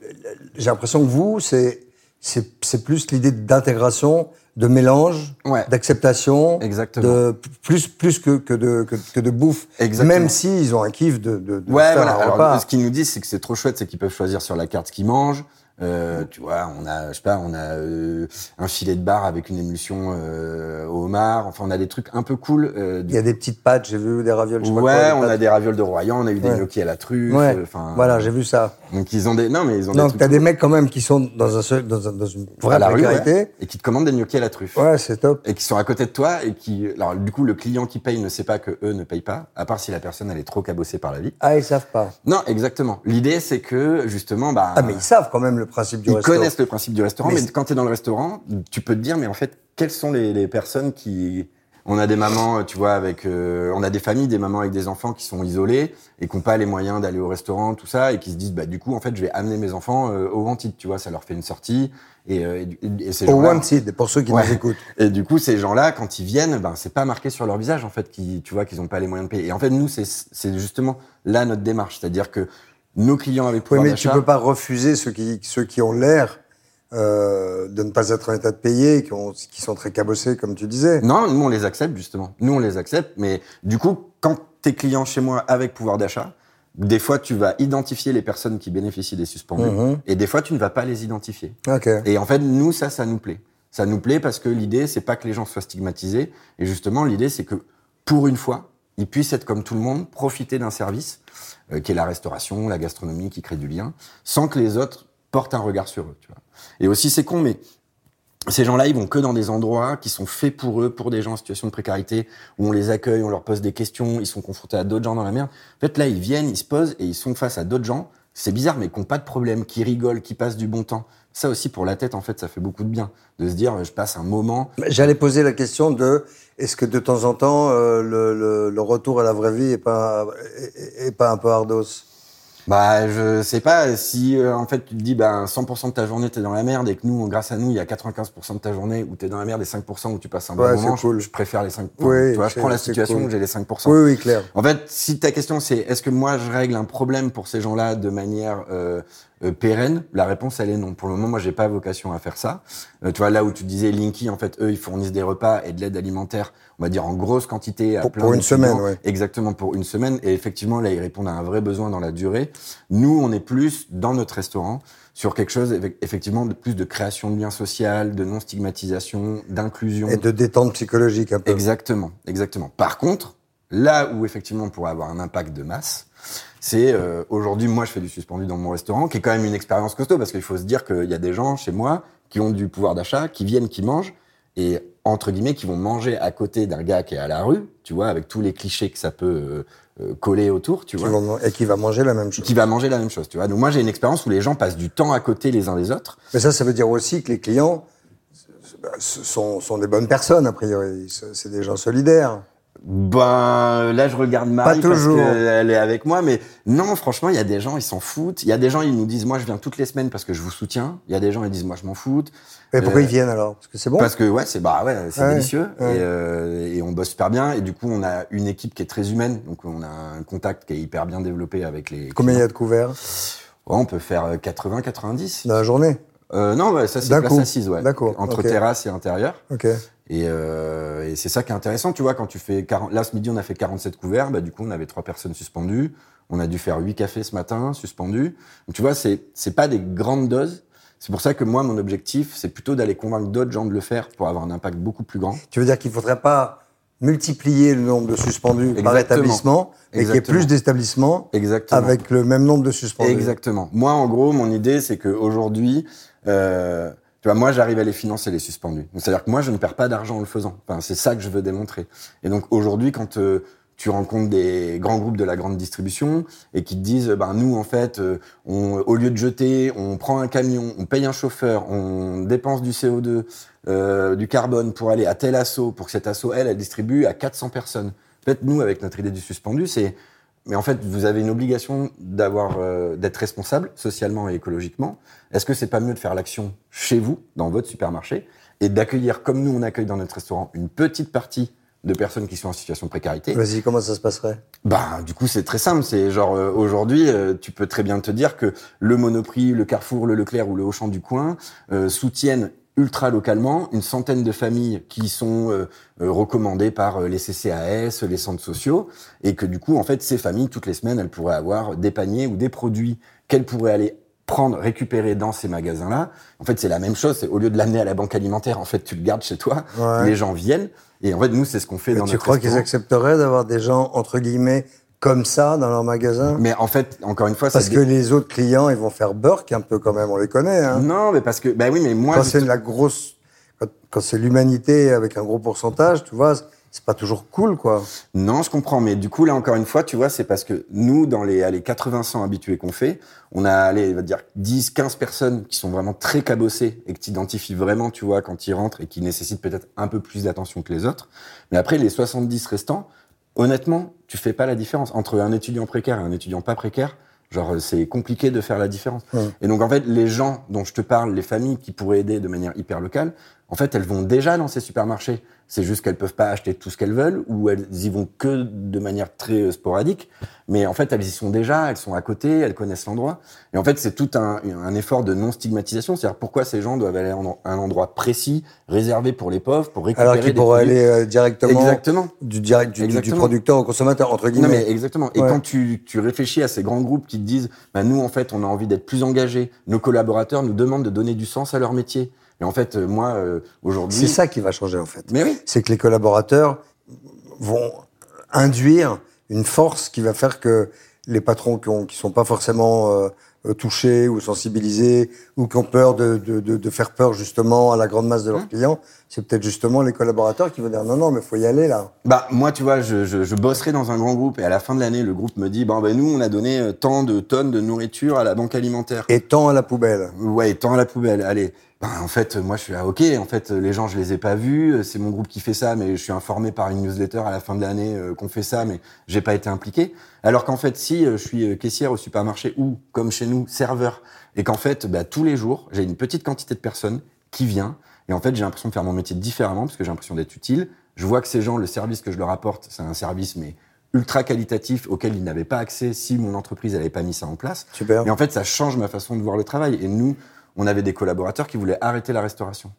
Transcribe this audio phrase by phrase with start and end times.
[0.57, 1.81] j'ai l'impression que vous, c'est
[2.20, 5.37] c'est plus l'idée d'intégration, de mélange,
[5.68, 9.68] d'acceptation, de plus plus que que de que, de bouffe.
[9.79, 10.18] Exactement.
[10.18, 12.12] Même si ils ont un kiff de de, de ouais, voilà.
[12.12, 14.57] Alors, ce qu'ils nous disent, c'est que c'est trop chouette, c'est qu'ils peuvent choisir sur
[14.57, 15.44] la carte ce qu'ils mangent.
[15.82, 18.26] Euh, tu vois, on a, je sais pas, on a euh,
[18.58, 21.46] un filet de bar avec une émulsion euh, au homard.
[21.46, 22.72] Enfin, on a des trucs un peu cool.
[22.76, 24.64] Euh, Il y a des petites pâtes, j'ai vu des ravioles.
[24.64, 26.84] Je ouais, quoi, on a des ravioles de Royan, on a eu des gnocchis à
[26.84, 27.34] la truffe.
[27.34, 27.58] Ouais.
[27.62, 28.76] Enfin, voilà, j'ai vu ça.
[28.92, 29.94] Donc ils ont des, non mais ils ont.
[29.94, 32.46] Donc t'as des mecs quand même qui sont dans un seul, dans, un, dans une
[32.60, 34.76] vraie précarité et qui te commandent des gnocchis à la truffe.
[34.76, 35.42] Ouais, c'est top.
[35.46, 38.00] Et qui sont à côté de toi et qui, alors du coup, le client qui
[38.00, 40.38] paye ne sait pas que eux ne payent pas, à part si la personne elle
[40.38, 41.32] est trop cabossée par la vie.
[41.40, 42.10] Ah, ils savent pas.
[42.26, 43.00] Non, exactement.
[43.04, 44.74] L'idée c'est que justement, bah.
[44.76, 47.46] Ah, mais ils savent quand même le principe du restaurant le principe du restaurant, mais,
[47.46, 50.12] quand tu es dans le restaurant, tu peux te dire, mais en fait, quelles sont
[50.12, 51.48] les, les personnes qui...
[51.87, 54.70] On a des mamans, tu vois, avec, euh, on a des familles, des mamans avec
[54.70, 57.87] des enfants qui sont isolés et qui n'ont pas les moyens d'aller au restaurant, tout
[57.87, 60.11] ça, et qui se disent, bah du coup, en fait, je vais amener mes enfants
[60.11, 61.90] euh, au Wanted, tu vois, ça leur fait une sortie.
[62.28, 64.76] Et, euh, et, et ces au Wanted, pour ceux qui nous écoutent.
[64.98, 67.83] Et du coup, ces gens-là, quand ils viennent, ben c'est pas marqué sur leur visage,
[67.83, 69.48] en fait, qui, tu vois, qu'ils n'ont pas les moyens de payer.
[69.48, 72.46] Et en fait, nous, c'est justement là notre démarche, c'est-à-dire que
[72.96, 75.92] nos clients avec pouvoir oui, mais tu peux pas refuser ceux qui ceux qui ont
[75.92, 76.40] l'air
[76.92, 80.37] euh, de ne pas être en état de payer, qui, ont, qui sont très cabossés,
[80.37, 81.00] comme tu disais.
[81.03, 82.35] Non, nous on les accepte justement.
[82.40, 86.35] Nous on les accepte, mais du coup, quand t'es client chez moi avec pouvoir d'achat,
[86.74, 89.98] des fois tu vas identifier les personnes qui bénéficient des suspendus, mhm.
[90.07, 91.55] et des fois tu ne vas pas les identifier.
[91.68, 92.00] Okay.
[92.07, 93.40] Et en fait, nous ça, ça nous plaît.
[93.70, 97.05] Ça nous plaît parce que l'idée c'est pas que les gens soient stigmatisés, et justement
[97.05, 97.62] l'idée c'est que
[98.05, 98.69] pour une fois,
[99.00, 101.20] ils puissent être comme tout le monde, profiter d'un service
[101.72, 105.06] euh, qui est la restauration, la gastronomie, qui crée du lien, sans que les autres
[105.30, 106.16] portent un regard sur eux.
[106.80, 107.58] Et aussi, c'est con, mais
[108.48, 111.22] ces gens-là, ils vont que dans des endroits qui sont faits pour eux, pour des
[111.22, 112.26] gens en situation de précarité,
[112.58, 115.14] où on les accueille, on leur pose des questions, ils sont confrontés à d'autres gens
[115.14, 115.48] dans la merde.
[115.76, 118.10] En fait, là, ils viennent, ils se posent et ils sont face à d'autres gens.
[118.32, 121.06] C'est bizarre, mais qui n'ont pas de problème, qui rigolent, qui passent du bon temps.
[121.32, 123.10] Ça aussi, pour la tête, en fait, ça fait beaucoup de bien.
[123.38, 124.70] De se dire, je passe un moment.
[124.88, 126.24] J'allais poser la question de,
[126.58, 129.72] est-ce que de temps en temps, euh, le, le, le, retour à la vraie vie
[129.72, 130.26] est pas,
[130.76, 132.04] est, est pas un peu ardos
[132.66, 136.06] bah, je sais pas si euh, en fait tu te dis ben 100% de ta
[136.06, 138.54] journée t'es dans la merde et que nous, grâce à nous, il y a 95%
[138.54, 140.74] de ta journée où t'es dans la merde et 5% où tu passes un bon
[140.74, 140.96] moment.
[140.96, 141.88] Je, préfère les 5%.
[142.00, 143.64] Oui, tu vois, je prends la situation où j'ai les 5%.
[143.86, 144.42] Oui, oui, clair.
[144.54, 147.60] En fait, si ta question c'est est-ce que moi je règle un problème pour ces
[147.60, 149.02] gens-là de manière euh,
[149.42, 150.94] euh, pérenne La réponse, elle est non.
[150.94, 152.62] Pour le moment, moi, j'ai pas vocation à faire ça.
[153.05, 155.62] Euh, tu vois, là où tu disais Linky, en fait, eux, ils fournissent des repas
[155.64, 157.96] et de l'aide alimentaire, on va dire en grosse quantité.
[157.96, 158.98] À pour, pour une semaine, ouais.
[159.05, 160.18] Exactement, pour une semaine.
[160.22, 162.53] Et effectivement, là, ils répondent à un vrai besoin dans la durée.
[162.90, 164.81] Nous, on est plus dans notre restaurant
[165.14, 170.09] sur quelque chose effectivement de plus de création de liens social, de non stigmatisation, d'inclusion
[170.09, 171.50] et de détente psychologique un peu.
[171.50, 172.70] Exactement, exactement.
[172.74, 173.37] Par contre,
[173.70, 176.07] là où effectivement on pourrait avoir un impact de masse,
[176.61, 179.46] c'est euh, aujourd'hui, moi, je fais du suspendu dans mon restaurant, qui est quand même
[179.46, 182.05] une expérience costaud, parce qu'il faut se dire qu'il y a des gens chez moi
[182.29, 184.14] qui ont du pouvoir d'achat, qui viennent, qui mangent,
[184.57, 187.66] et entre guillemets, qui vont manger à côté d'un gars qui est à la rue,
[187.83, 189.66] tu vois, avec tous les clichés que ça peut euh,
[190.03, 191.38] euh, coller autour, tu vois.
[191.42, 192.44] et qui va manger la même chose.
[192.44, 193.49] Qui va manger la même chose, tu vois.
[193.49, 195.77] Donc moi, j'ai une expérience où les gens passent du temps à côté les uns
[195.77, 196.18] des autres.
[196.35, 197.87] Mais ça, ça veut dire aussi que les clients
[198.99, 201.07] sont, sont des bonnes personnes, a priori.
[201.33, 202.42] C'est des gens solidaires.
[202.83, 207.38] Ben là je regarde Marie parce qu'elle est avec moi, mais non franchement il y
[207.38, 208.42] a des gens ils s'en foutent.
[208.42, 210.24] Il y a des gens ils nous disent moi je viens toutes les semaines parce
[210.24, 210.98] que je vous soutiens.
[211.06, 212.24] Il y a des gens ils disent moi je m'en fous.
[212.72, 213.56] Mais pourquoi euh, ils viennent alors?
[213.56, 213.98] Parce que c'est bon?
[213.98, 217.52] Parce que ouais c'est bah ouais c'est délicieux Et, euh, et, on bosse super bien
[217.52, 220.22] et du coup on a une équipe qui est très humaine donc on a un
[220.22, 222.09] contact qui est hyper bien développé avec les.
[222.11, 222.92] Combien il y a de couverts?
[223.66, 225.98] On peut faire 80 90 dans la journée?
[226.33, 227.83] Euh, non, ouais, ça c'est place assise, ouais.
[227.83, 228.14] D'accord.
[228.18, 229.35] Entre terrasse et intérieur.
[229.50, 229.66] Ok.
[230.11, 233.05] Et, euh, et c'est ça qui est intéressant, tu vois, quand tu fais 40, là
[233.05, 235.94] ce midi on a fait 47 couverts, bah du coup on avait trois personnes suspendues,
[236.31, 238.37] on a dû faire huit cafés ce matin suspendus.
[238.66, 240.64] Donc tu vois, c'est c'est pas des grandes doses.
[240.99, 243.81] C'est pour ça que moi mon objectif c'est plutôt d'aller convaincre d'autres gens de le
[243.81, 245.37] faire pour avoir un impact beaucoup plus grand.
[245.49, 246.64] Tu veux dire qu'il faudrait pas
[247.01, 251.31] multiplier le nombre de suspendus par établissement et qu'il y ait plus d'établissements
[251.70, 253.12] avec le même nombre de suspendus?
[253.12, 253.70] Exactement.
[253.73, 255.87] Moi en gros mon idée c'est que aujourd'hui
[256.27, 258.87] euh, tu vois, moi, j'arrive à les financer, les suspendus.
[258.96, 260.56] C'est-à-dire que moi, je ne perds pas d'argent en le faisant.
[260.66, 261.87] Enfin, c'est ça que je veux démontrer.
[262.22, 263.44] Et donc, aujourd'hui, quand euh,
[263.76, 267.56] tu rencontres des grands groupes de la grande distribution et qui te disent, ben nous
[267.56, 271.12] en fait, euh, on, au lieu de jeter, on prend un camion, on paye un
[271.12, 273.24] chauffeur, on dépense du CO2,
[273.68, 277.06] euh, du carbone pour aller à tel assaut, pour que cet assaut, elle, elle distribue
[277.06, 277.88] à 400 personnes.
[277.88, 279.94] En fait, nous, avec notre idée du suspendu, c'est,
[280.46, 284.98] mais en fait, vous avez une obligation d'avoir, euh, d'être responsable socialement et écologiquement.
[285.33, 288.26] Est-ce que c'est pas mieux de faire l'action chez vous, dans votre supermarché,
[288.61, 291.53] et d'accueillir, comme nous on accueille dans notre restaurant, une petite partie
[291.85, 293.33] de personnes qui sont en situation de précarité?
[293.33, 294.40] Vas-y, comment ça se passerait?
[294.64, 295.83] Bah, du coup, c'est très simple.
[295.83, 299.64] C'est genre euh, aujourd'hui, euh, tu peux très bien te dire que le Monoprix, le
[299.64, 301.37] Carrefour, le Leclerc ou le Auchan du coin
[301.72, 305.66] euh, soutiennent ultra localement une centaine de familles qui sont
[305.98, 308.88] recommandées par les CCAS, les centres sociaux,
[309.22, 311.90] et que du coup, en fait, ces familles, toutes les semaines, elles pourraient avoir des
[311.90, 316.12] paniers ou des produits qu'elles pourraient aller prendre, récupérer dans ces magasins-là.
[316.38, 317.28] En fait, c'est la même chose.
[317.30, 319.64] Au lieu de l'amener à la banque alimentaire, en fait, tu le gardes chez toi.
[320.04, 320.68] Les gens viennent.
[321.02, 323.44] Et en fait, nous, c'est ce qu'on fait dans tu notre crois qu'ils accepteraient d'avoir
[323.44, 324.66] des gens, entre guillemets,
[325.00, 328.28] comme ça dans leur magasin Mais en fait, encore une fois, parce que les autres
[328.28, 330.10] clients, ils vont faire burk un peu quand même.
[330.10, 330.60] On les connaît.
[330.60, 330.80] Hein.
[330.80, 333.16] Non, mais parce que, bah oui, mais moi, quand c'est la grosse,
[333.90, 336.34] quand c'est l'humanité avec un gros pourcentage, tu vois,
[336.70, 337.82] c'est pas toujours cool, quoi.
[338.14, 340.66] Non, je comprends, mais du coup, là, encore une fois, tu vois, c'est parce que
[340.70, 343.00] nous, dans les, les 80-100 habitués qu'on fait,
[343.32, 347.00] on a, allez, va dire 10, 15 personnes qui sont vraiment très cabossées et que
[347.00, 350.24] tu identifies vraiment, tu vois, quand ils rentrent et qui nécessitent peut-être un peu plus
[350.24, 351.08] d'attention que les autres.
[351.50, 352.88] Mais après, les 70 restants,
[353.36, 356.96] honnêtement, tu fais pas la différence entre un étudiant précaire et un étudiant pas précaire.
[357.30, 359.02] Genre, c'est compliqué de faire la différence.
[359.40, 362.18] Et donc, en fait, les gens dont je te parle, les familles qui pourraient aider
[362.18, 363.12] de manière hyper locale,
[363.48, 365.22] en fait, elles vont déjà dans ces supermarchés.
[365.52, 368.44] C'est juste qu'elles peuvent pas acheter tout ce qu'elles veulent ou elles y vont que
[368.44, 370.08] de manière très euh, sporadique.
[370.46, 373.18] Mais en fait, elles y sont déjà, elles sont à côté, elles connaissent l'endroit.
[373.52, 375.96] Et en fait, c'est tout un, un, effort de non-stigmatisation.
[375.96, 379.86] C'est-à-dire pourquoi ces gens doivent aller à un endroit précis, réservé pour les pauvres, pour
[379.86, 382.08] récupérer Alors qu'ils pourraient aller euh, directement exactement.
[382.22, 384.46] du, direct, du, du, producteur au consommateur, entre guillemets.
[384.46, 385.10] Non, mais exactement.
[385.14, 388.08] Et quand tu, tu réfléchis à ces grands groupes qui te disent, bah, nous, en
[388.08, 391.54] fait, on a envie d'être plus engagés, nos collaborateurs nous demandent de donner du sens
[391.54, 392.12] à leur métier.
[392.40, 393.98] Et en fait, euh, moi, euh, aujourd'hui...
[393.98, 395.07] C'est ça qui va changer, en fait.
[395.12, 395.38] Mais oui.
[395.44, 396.59] C'est que les collaborateurs
[397.38, 397.72] vont
[398.33, 398.98] induire
[399.29, 400.70] une force qui va faire que
[401.07, 402.90] les patrons qui, qui sont pas forcément
[403.46, 407.72] euh, touchés ou sensibilisés ou qui ont peur de, de, de, de, faire peur justement
[407.72, 408.48] à la grande masse de leurs mmh.
[408.48, 411.66] clients, c'est peut-être justement les collaborateurs qui vont dire non non mais faut y aller
[411.66, 411.90] là.
[412.05, 414.61] Bah moi tu vois je, je, je bosserai dans un grand groupe et à la
[414.61, 417.20] fin de l'année le groupe me dit bon ben nous on a donné tant de
[417.20, 419.07] tonnes de nourriture à la banque alimentaire.
[419.09, 420.11] Et tant à la poubelle.
[420.20, 423.24] Ouais tant à la poubelle allez ben, en fait, moi, je suis là, ok, en
[423.24, 425.96] fait, les gens, je les ai pas vus, c'est mon groupe qui fait ça, mais
[425.96, 428.66] je suis informé par une newsletter à la fin de l'année euh, qu'on fait ça,
[428.66, 429.94] mais j'ai pas été impliqué.
[430.22, 433.46] Alors qu'en fait, si euh, je suis euh, caissière au supermarché ou, comme chez nous,
[433.48, 434.02] serveur,
[434.36, 437.78] et qu'en fait, bah, tous les jours, j'ai une petite quantité de personnes qui vient,
[438.10, 440.36] et en fait, j'ai l'impression de faire mon métier différemment, parce que j'ai l'impression d'être
[440.36, 440.68] utile.
[440.96, 443.54] Je vois que ces gens, le service que je leur apporte, c'est un service, mais
[443.94, 447.36] ultra qualitatif auquel ils n'avaient pas accès si mon entreprise n'avait pas mis ça en
[447.36, 447.66] place.
[447.72, 448.06] Super.
[448.06, 449.78] Et en fait, ça change ma façon de voir le travail.
[449.80, 450.16] Et nous,
[450.56, 452.72] on avait des collaborateurs qui voulaient arrêter la restauration.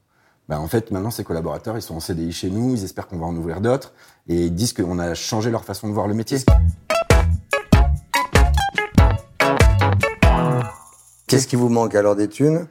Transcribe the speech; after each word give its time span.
Ben, 0.49 0.59
en 0.59 0.67
fait, 0.67 0.91
maintenant, 0.91 1.11
ces 1.11 1.23
collaborateurs, 1.23 1.77
ils 1.77 1.81
sont 1.81 1.95
en 1.95 1.99
CDI 1.99 2.31
chez 2.33 2.49
nous, 2.49 2.75
ils 2.75 2.83
espèrent 2.83 3.07
qu'on 3.07 3.19
va 3.19 3.25
en 3.25 3.35
ouvrir 3.35 3.61
d'autres, 3.61 3.93
et 4.27 4.45
ils 4.45 4.53
disent 4.53 4.73
qu'on 4.73 4.99
a 4.99 5.13
changé 5.13 5.49
leur 5.49 5.63
façon 5.63 5.87
de 5.87 5.93
voir 5.93 6.07
le 6.07 6.13
métier. 6.13 6.39
Qu'est-ce 11.27 11.47
qui 11.47 11.55
vous 11.55 11.69
manque 11.69 11.95
alors 11.95 12.17
des 12.17 12.27
thunes? 12.27 12.67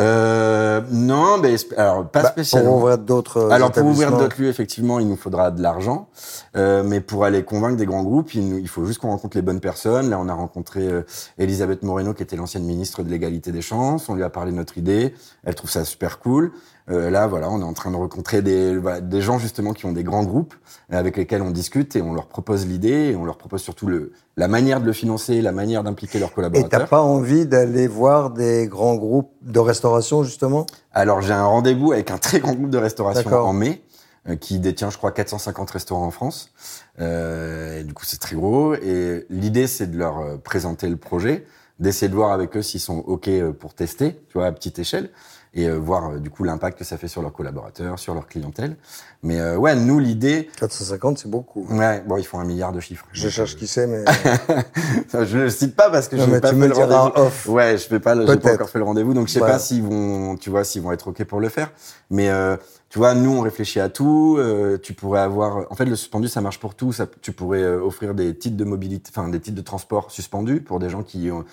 Euh, 0.00 0.80
non, 0.90 1.36
mais 1.38 1.56
alors 1.76 2.08
pas 2.08 2.22
bah, 2.22 2.28
spécialement. 2.30 2.70
Pour 2.70 2.78
ouvrir 2.78 2.98
d'autres. 2.98 3.50
Alors 3.50 3.70
pour 3.70 3.86
ouvrir 3.86 4.16
d'autres 4.16 4.40
lieux, 4.40 4.48
effectivement, 4.48 4.98
il 4.98 5.08
nous 5.08 5.16
faudra 5.16 5.50
de 5.50 5.60
l'argent, 5.60 6.08
euh, 6.56 6.82
mais 6.82 7.00
pour 7.00 7.24
aller 7.24 7.42
convaincre 7.44 7.76
des 7.76 7.84
grands 7.84 8.02
groupes, 8.02 8.34
il, 8.34 8.58
il 8.58 8.68
faut 8.68 8.86
juste 8.86 9.00
qu'on 9.00 9.10
rencontre 9.10 9.36
les 9.36 9.42
bonnes 9.42 9.60
personnes. 9.60 10.08
Là, 10.08 10.18
on 10.18 10.28
a 10.28 10.34
rencontré 10.34 10.86
euh, 10.86 11.02
Elisabeth 11.38 11.82
Moreno, 11.82 12.14
qui 12.14 12.22
était 12.22 12.36
l'ancienne 12.36 12.64
ministre 12.64 13.02
de 13.02 13.10
l'égalité 13.10 13.52
des 13.52 13.62
chances. 13.62 14.08
On 14.08 14.14
lui 14.14 14.22
a 14.22 14.30
parlé 14.30 14.50
de 14.50 14.56
notre 14.56 14.78
idée. 14.78 15.14
Elle 15.44 15.54
trouve 15.54 15.70
ça 15.70 15.84
super 15.84 16.18
cool. 16.20 16.52
Euh, 16.90 17.10
là, 17.10 17.26
voilà, 17.26 17.48
on 17.50 17.60
est 17.60 17.64
en 17.64 17.72
train 17.72 17.90
de 17.90 17.96
rencontrer 17.96 18.42
des, 18.42 18.78
des 19.02 19.20
gens 19.20 19.38
justement 19.38 19.72
qui 19.72 19.86
ont 19.86 19.92
des 19.92 20.02
grands 20.02 20.24
groupes 20.24 20.54
avec 20.90 21.16
lesquels 21.16 21.42
on 21.42 21.50
discute 21.50 21.94
et 21.94 22.02
on 22.02 22.12
leur 22.12 22.26
propose 22.26 22.66
l'idée 22.66 23.10
et 23.10 23.16
on 23.16 23.24
leur 23.24 23.38
propose 23.38 23.62
surtout 23.62 23.86
le, 23.86 24.12
la 24.36 24.48
manière 24.48 24.80
de 24.80 24.86
le 24.86 24.92
financer, 24.92 25.40
la 25.42 25.52
manière 25.52 25.84
d'impliquer 25.84 26.18
leurs 26.18 26.32
collaborateurs. 26.32 26.80
Et 26.80 26.84
t'as 26.84 26.88
pas 26.88 27.02
envie 27.02 27.46
d'aller 27.46 27.86
voir 27.86 28.30
des 28.30 28.66
grands 28.66 28.96
groupes 28.96 29.32
de 29.42 29.58
restauration 29.60 30.24
justement? 30.24 30.66
Alors 30.92 31.20
j'ai 31.20 31.32
un 31.32 31.46
rendez-vous 31.46 31.92
avec 31.92 32.10
un 32.10 32.18
très 32.18 32.40
grand 32.40 32.54
groupe 32.54 32.70
de 32.70 32.78
restauration 32.78 33.30
en 33.30 33.52
mai 33.52 33.82
euh, 34.28 34.36
qui 34.36 34.60
détient, 34.60 34.88
je 34.88 34.98
crois, 34.98 35.10
450 35.10 35.68
restaurants 35.72 36.06
en 36.06 36.12
France. 36.12 36.52
Euh, 37.00 37.80
et 37.80 37.84
du 37.84 37.92
coup, 37.92 38.04
c'est 38.04 38.20
très 38.20 38.36
gros. 38.36 38.74
Et 38.74 39.26
l'idée, 39.30 39.66
c'est 39.66 39.90
de 39.90 39.98
leur 39.98 40.20
euh, 40.20 40.36
présenter 40.36 40.88
le 40.88 40.96
projet, 40.96 41.44
d'essayer 41.80 42.08
de 42.08 42.14
voir 42.14 42.30
avec 42.30 42.56
eux 42.56 42.62
s'ils 42.62 42.78
sont 42.78 42.98
OK 42.98 43.28
pour 43.58 43.74
tester, 43.74 44.14
tu 44.28 44.34
vois, 44.34 44.46
à 44.46 44.52
petite 44.52 44.78
échelle 44.78 45.10
et 45.54 45.66
euh, 45.66 45.76
voir 45.76 46.10
euh, 46.10 46.18
du 46.18 46.30
coup 46.30 46.44
l'impact 46.44 46.78
que 46.78 46.84
ça 46.84 46.96
fait 46.96 47.08
sur 47.08 47.20
leurs 47.20 47.32
collaborateurs, 47.32 47.98
sur 47.98 48.14
leur 48.14 48.26
clientèle. 48.26 48.76
Mais 49.22 49.38
euh, 49.40 49.56
ouais, 49.56 49.76
nous 49.76 49.98
l'idée. 49.98 50.48
450, 50.56 51.18
c'est 51.18 51.30
beaucoup. 51.30 51.66
Ouais, 51.70 52.02
bon, 52.06 52.16
ils 52.16 52.24
font 52.24 52.40
un 52.40 52.44
milliard 52.44 52.72
de 52.72 52.80
chiffres. 52.80 53.06
Je 53.12 53.28
cherche 53.28 53.56
qui 53.56 53.66
c'est, 53.66 53.86
mais. 53.86 54.04
je 55.24 55.38
le 55.38 55.50
cite 55.50 55.76
pas 55.76 55.90
parce 55.90 56.08
que 56.08 56.16
je 56.16 56.24
n'ai 56.24 56.40
pas 56.40 56.52
fait 56.52 56.68
le 56.68 56.74
rendez-vous. 56.74 57.52
Ouais, 57.52 57.76
je 57.76 57.86
fais 57.86 58.00
pas, 58.00 58.14
j'ai 58.26 58.36
pas 58.38 58.54
encore 58.54 58.70
fait 58.70 58.78
le 58.78 58.84
rendez-vous, 58.84 59.14
donc 59.14 59.28
je 59.28 59.34
sais 59.34 59.40
pas 59.40 59.58
s'ils 59.58 59.82
vont, 59.82 60.36
tu 60.36 60.50
vois, 60.50 60.64
s'ils 60.64 60.82
vont 60.82 60.92
être 60.92 61.08
ok 61.08 61.24
pour 61.24 61.40
le 61.40 61.48
faire. 61.48 61.70
Mais 62.10 62.30
tu 62.88 62.98
vois, 62.98 63.14
nous 63.14 63.30
on 63.30 63.40
réfléchit 63.42 63.80
à 63.80 63.88
tout. 63.88 64.40
tu 64.82 64.94
pourrais 64.94 65.20
avoir, 65.20 65.70
en 65.70 65.74
fait, 65.74 65.84
le 65.84 65.96
suspendu 65.96 66.28
ça 66.28 66.40
marche 66.40 66.58
pour 66.58 66.74
tout. 66.74 66.92
Ça, 66.92 67.06
tu 67.20 67.32
pourrais 67.32 67.64
offrir 67.64 68.14
des 68.14 68.34
titres 68.34 68.56
de 68.56 68.64
mobilité, 68.64 69.10
enfin 69.14 69.28
des 69.28 69.40
titres 69.40 69.56
de 69.56 69.62
transport 69.62 70.10
suspendus 70.10 70.62
pour 70.62 70.78
des 70.78 70.88
gens 70.88 71.02
qui 71.02 71.30
ont 71.30 71.44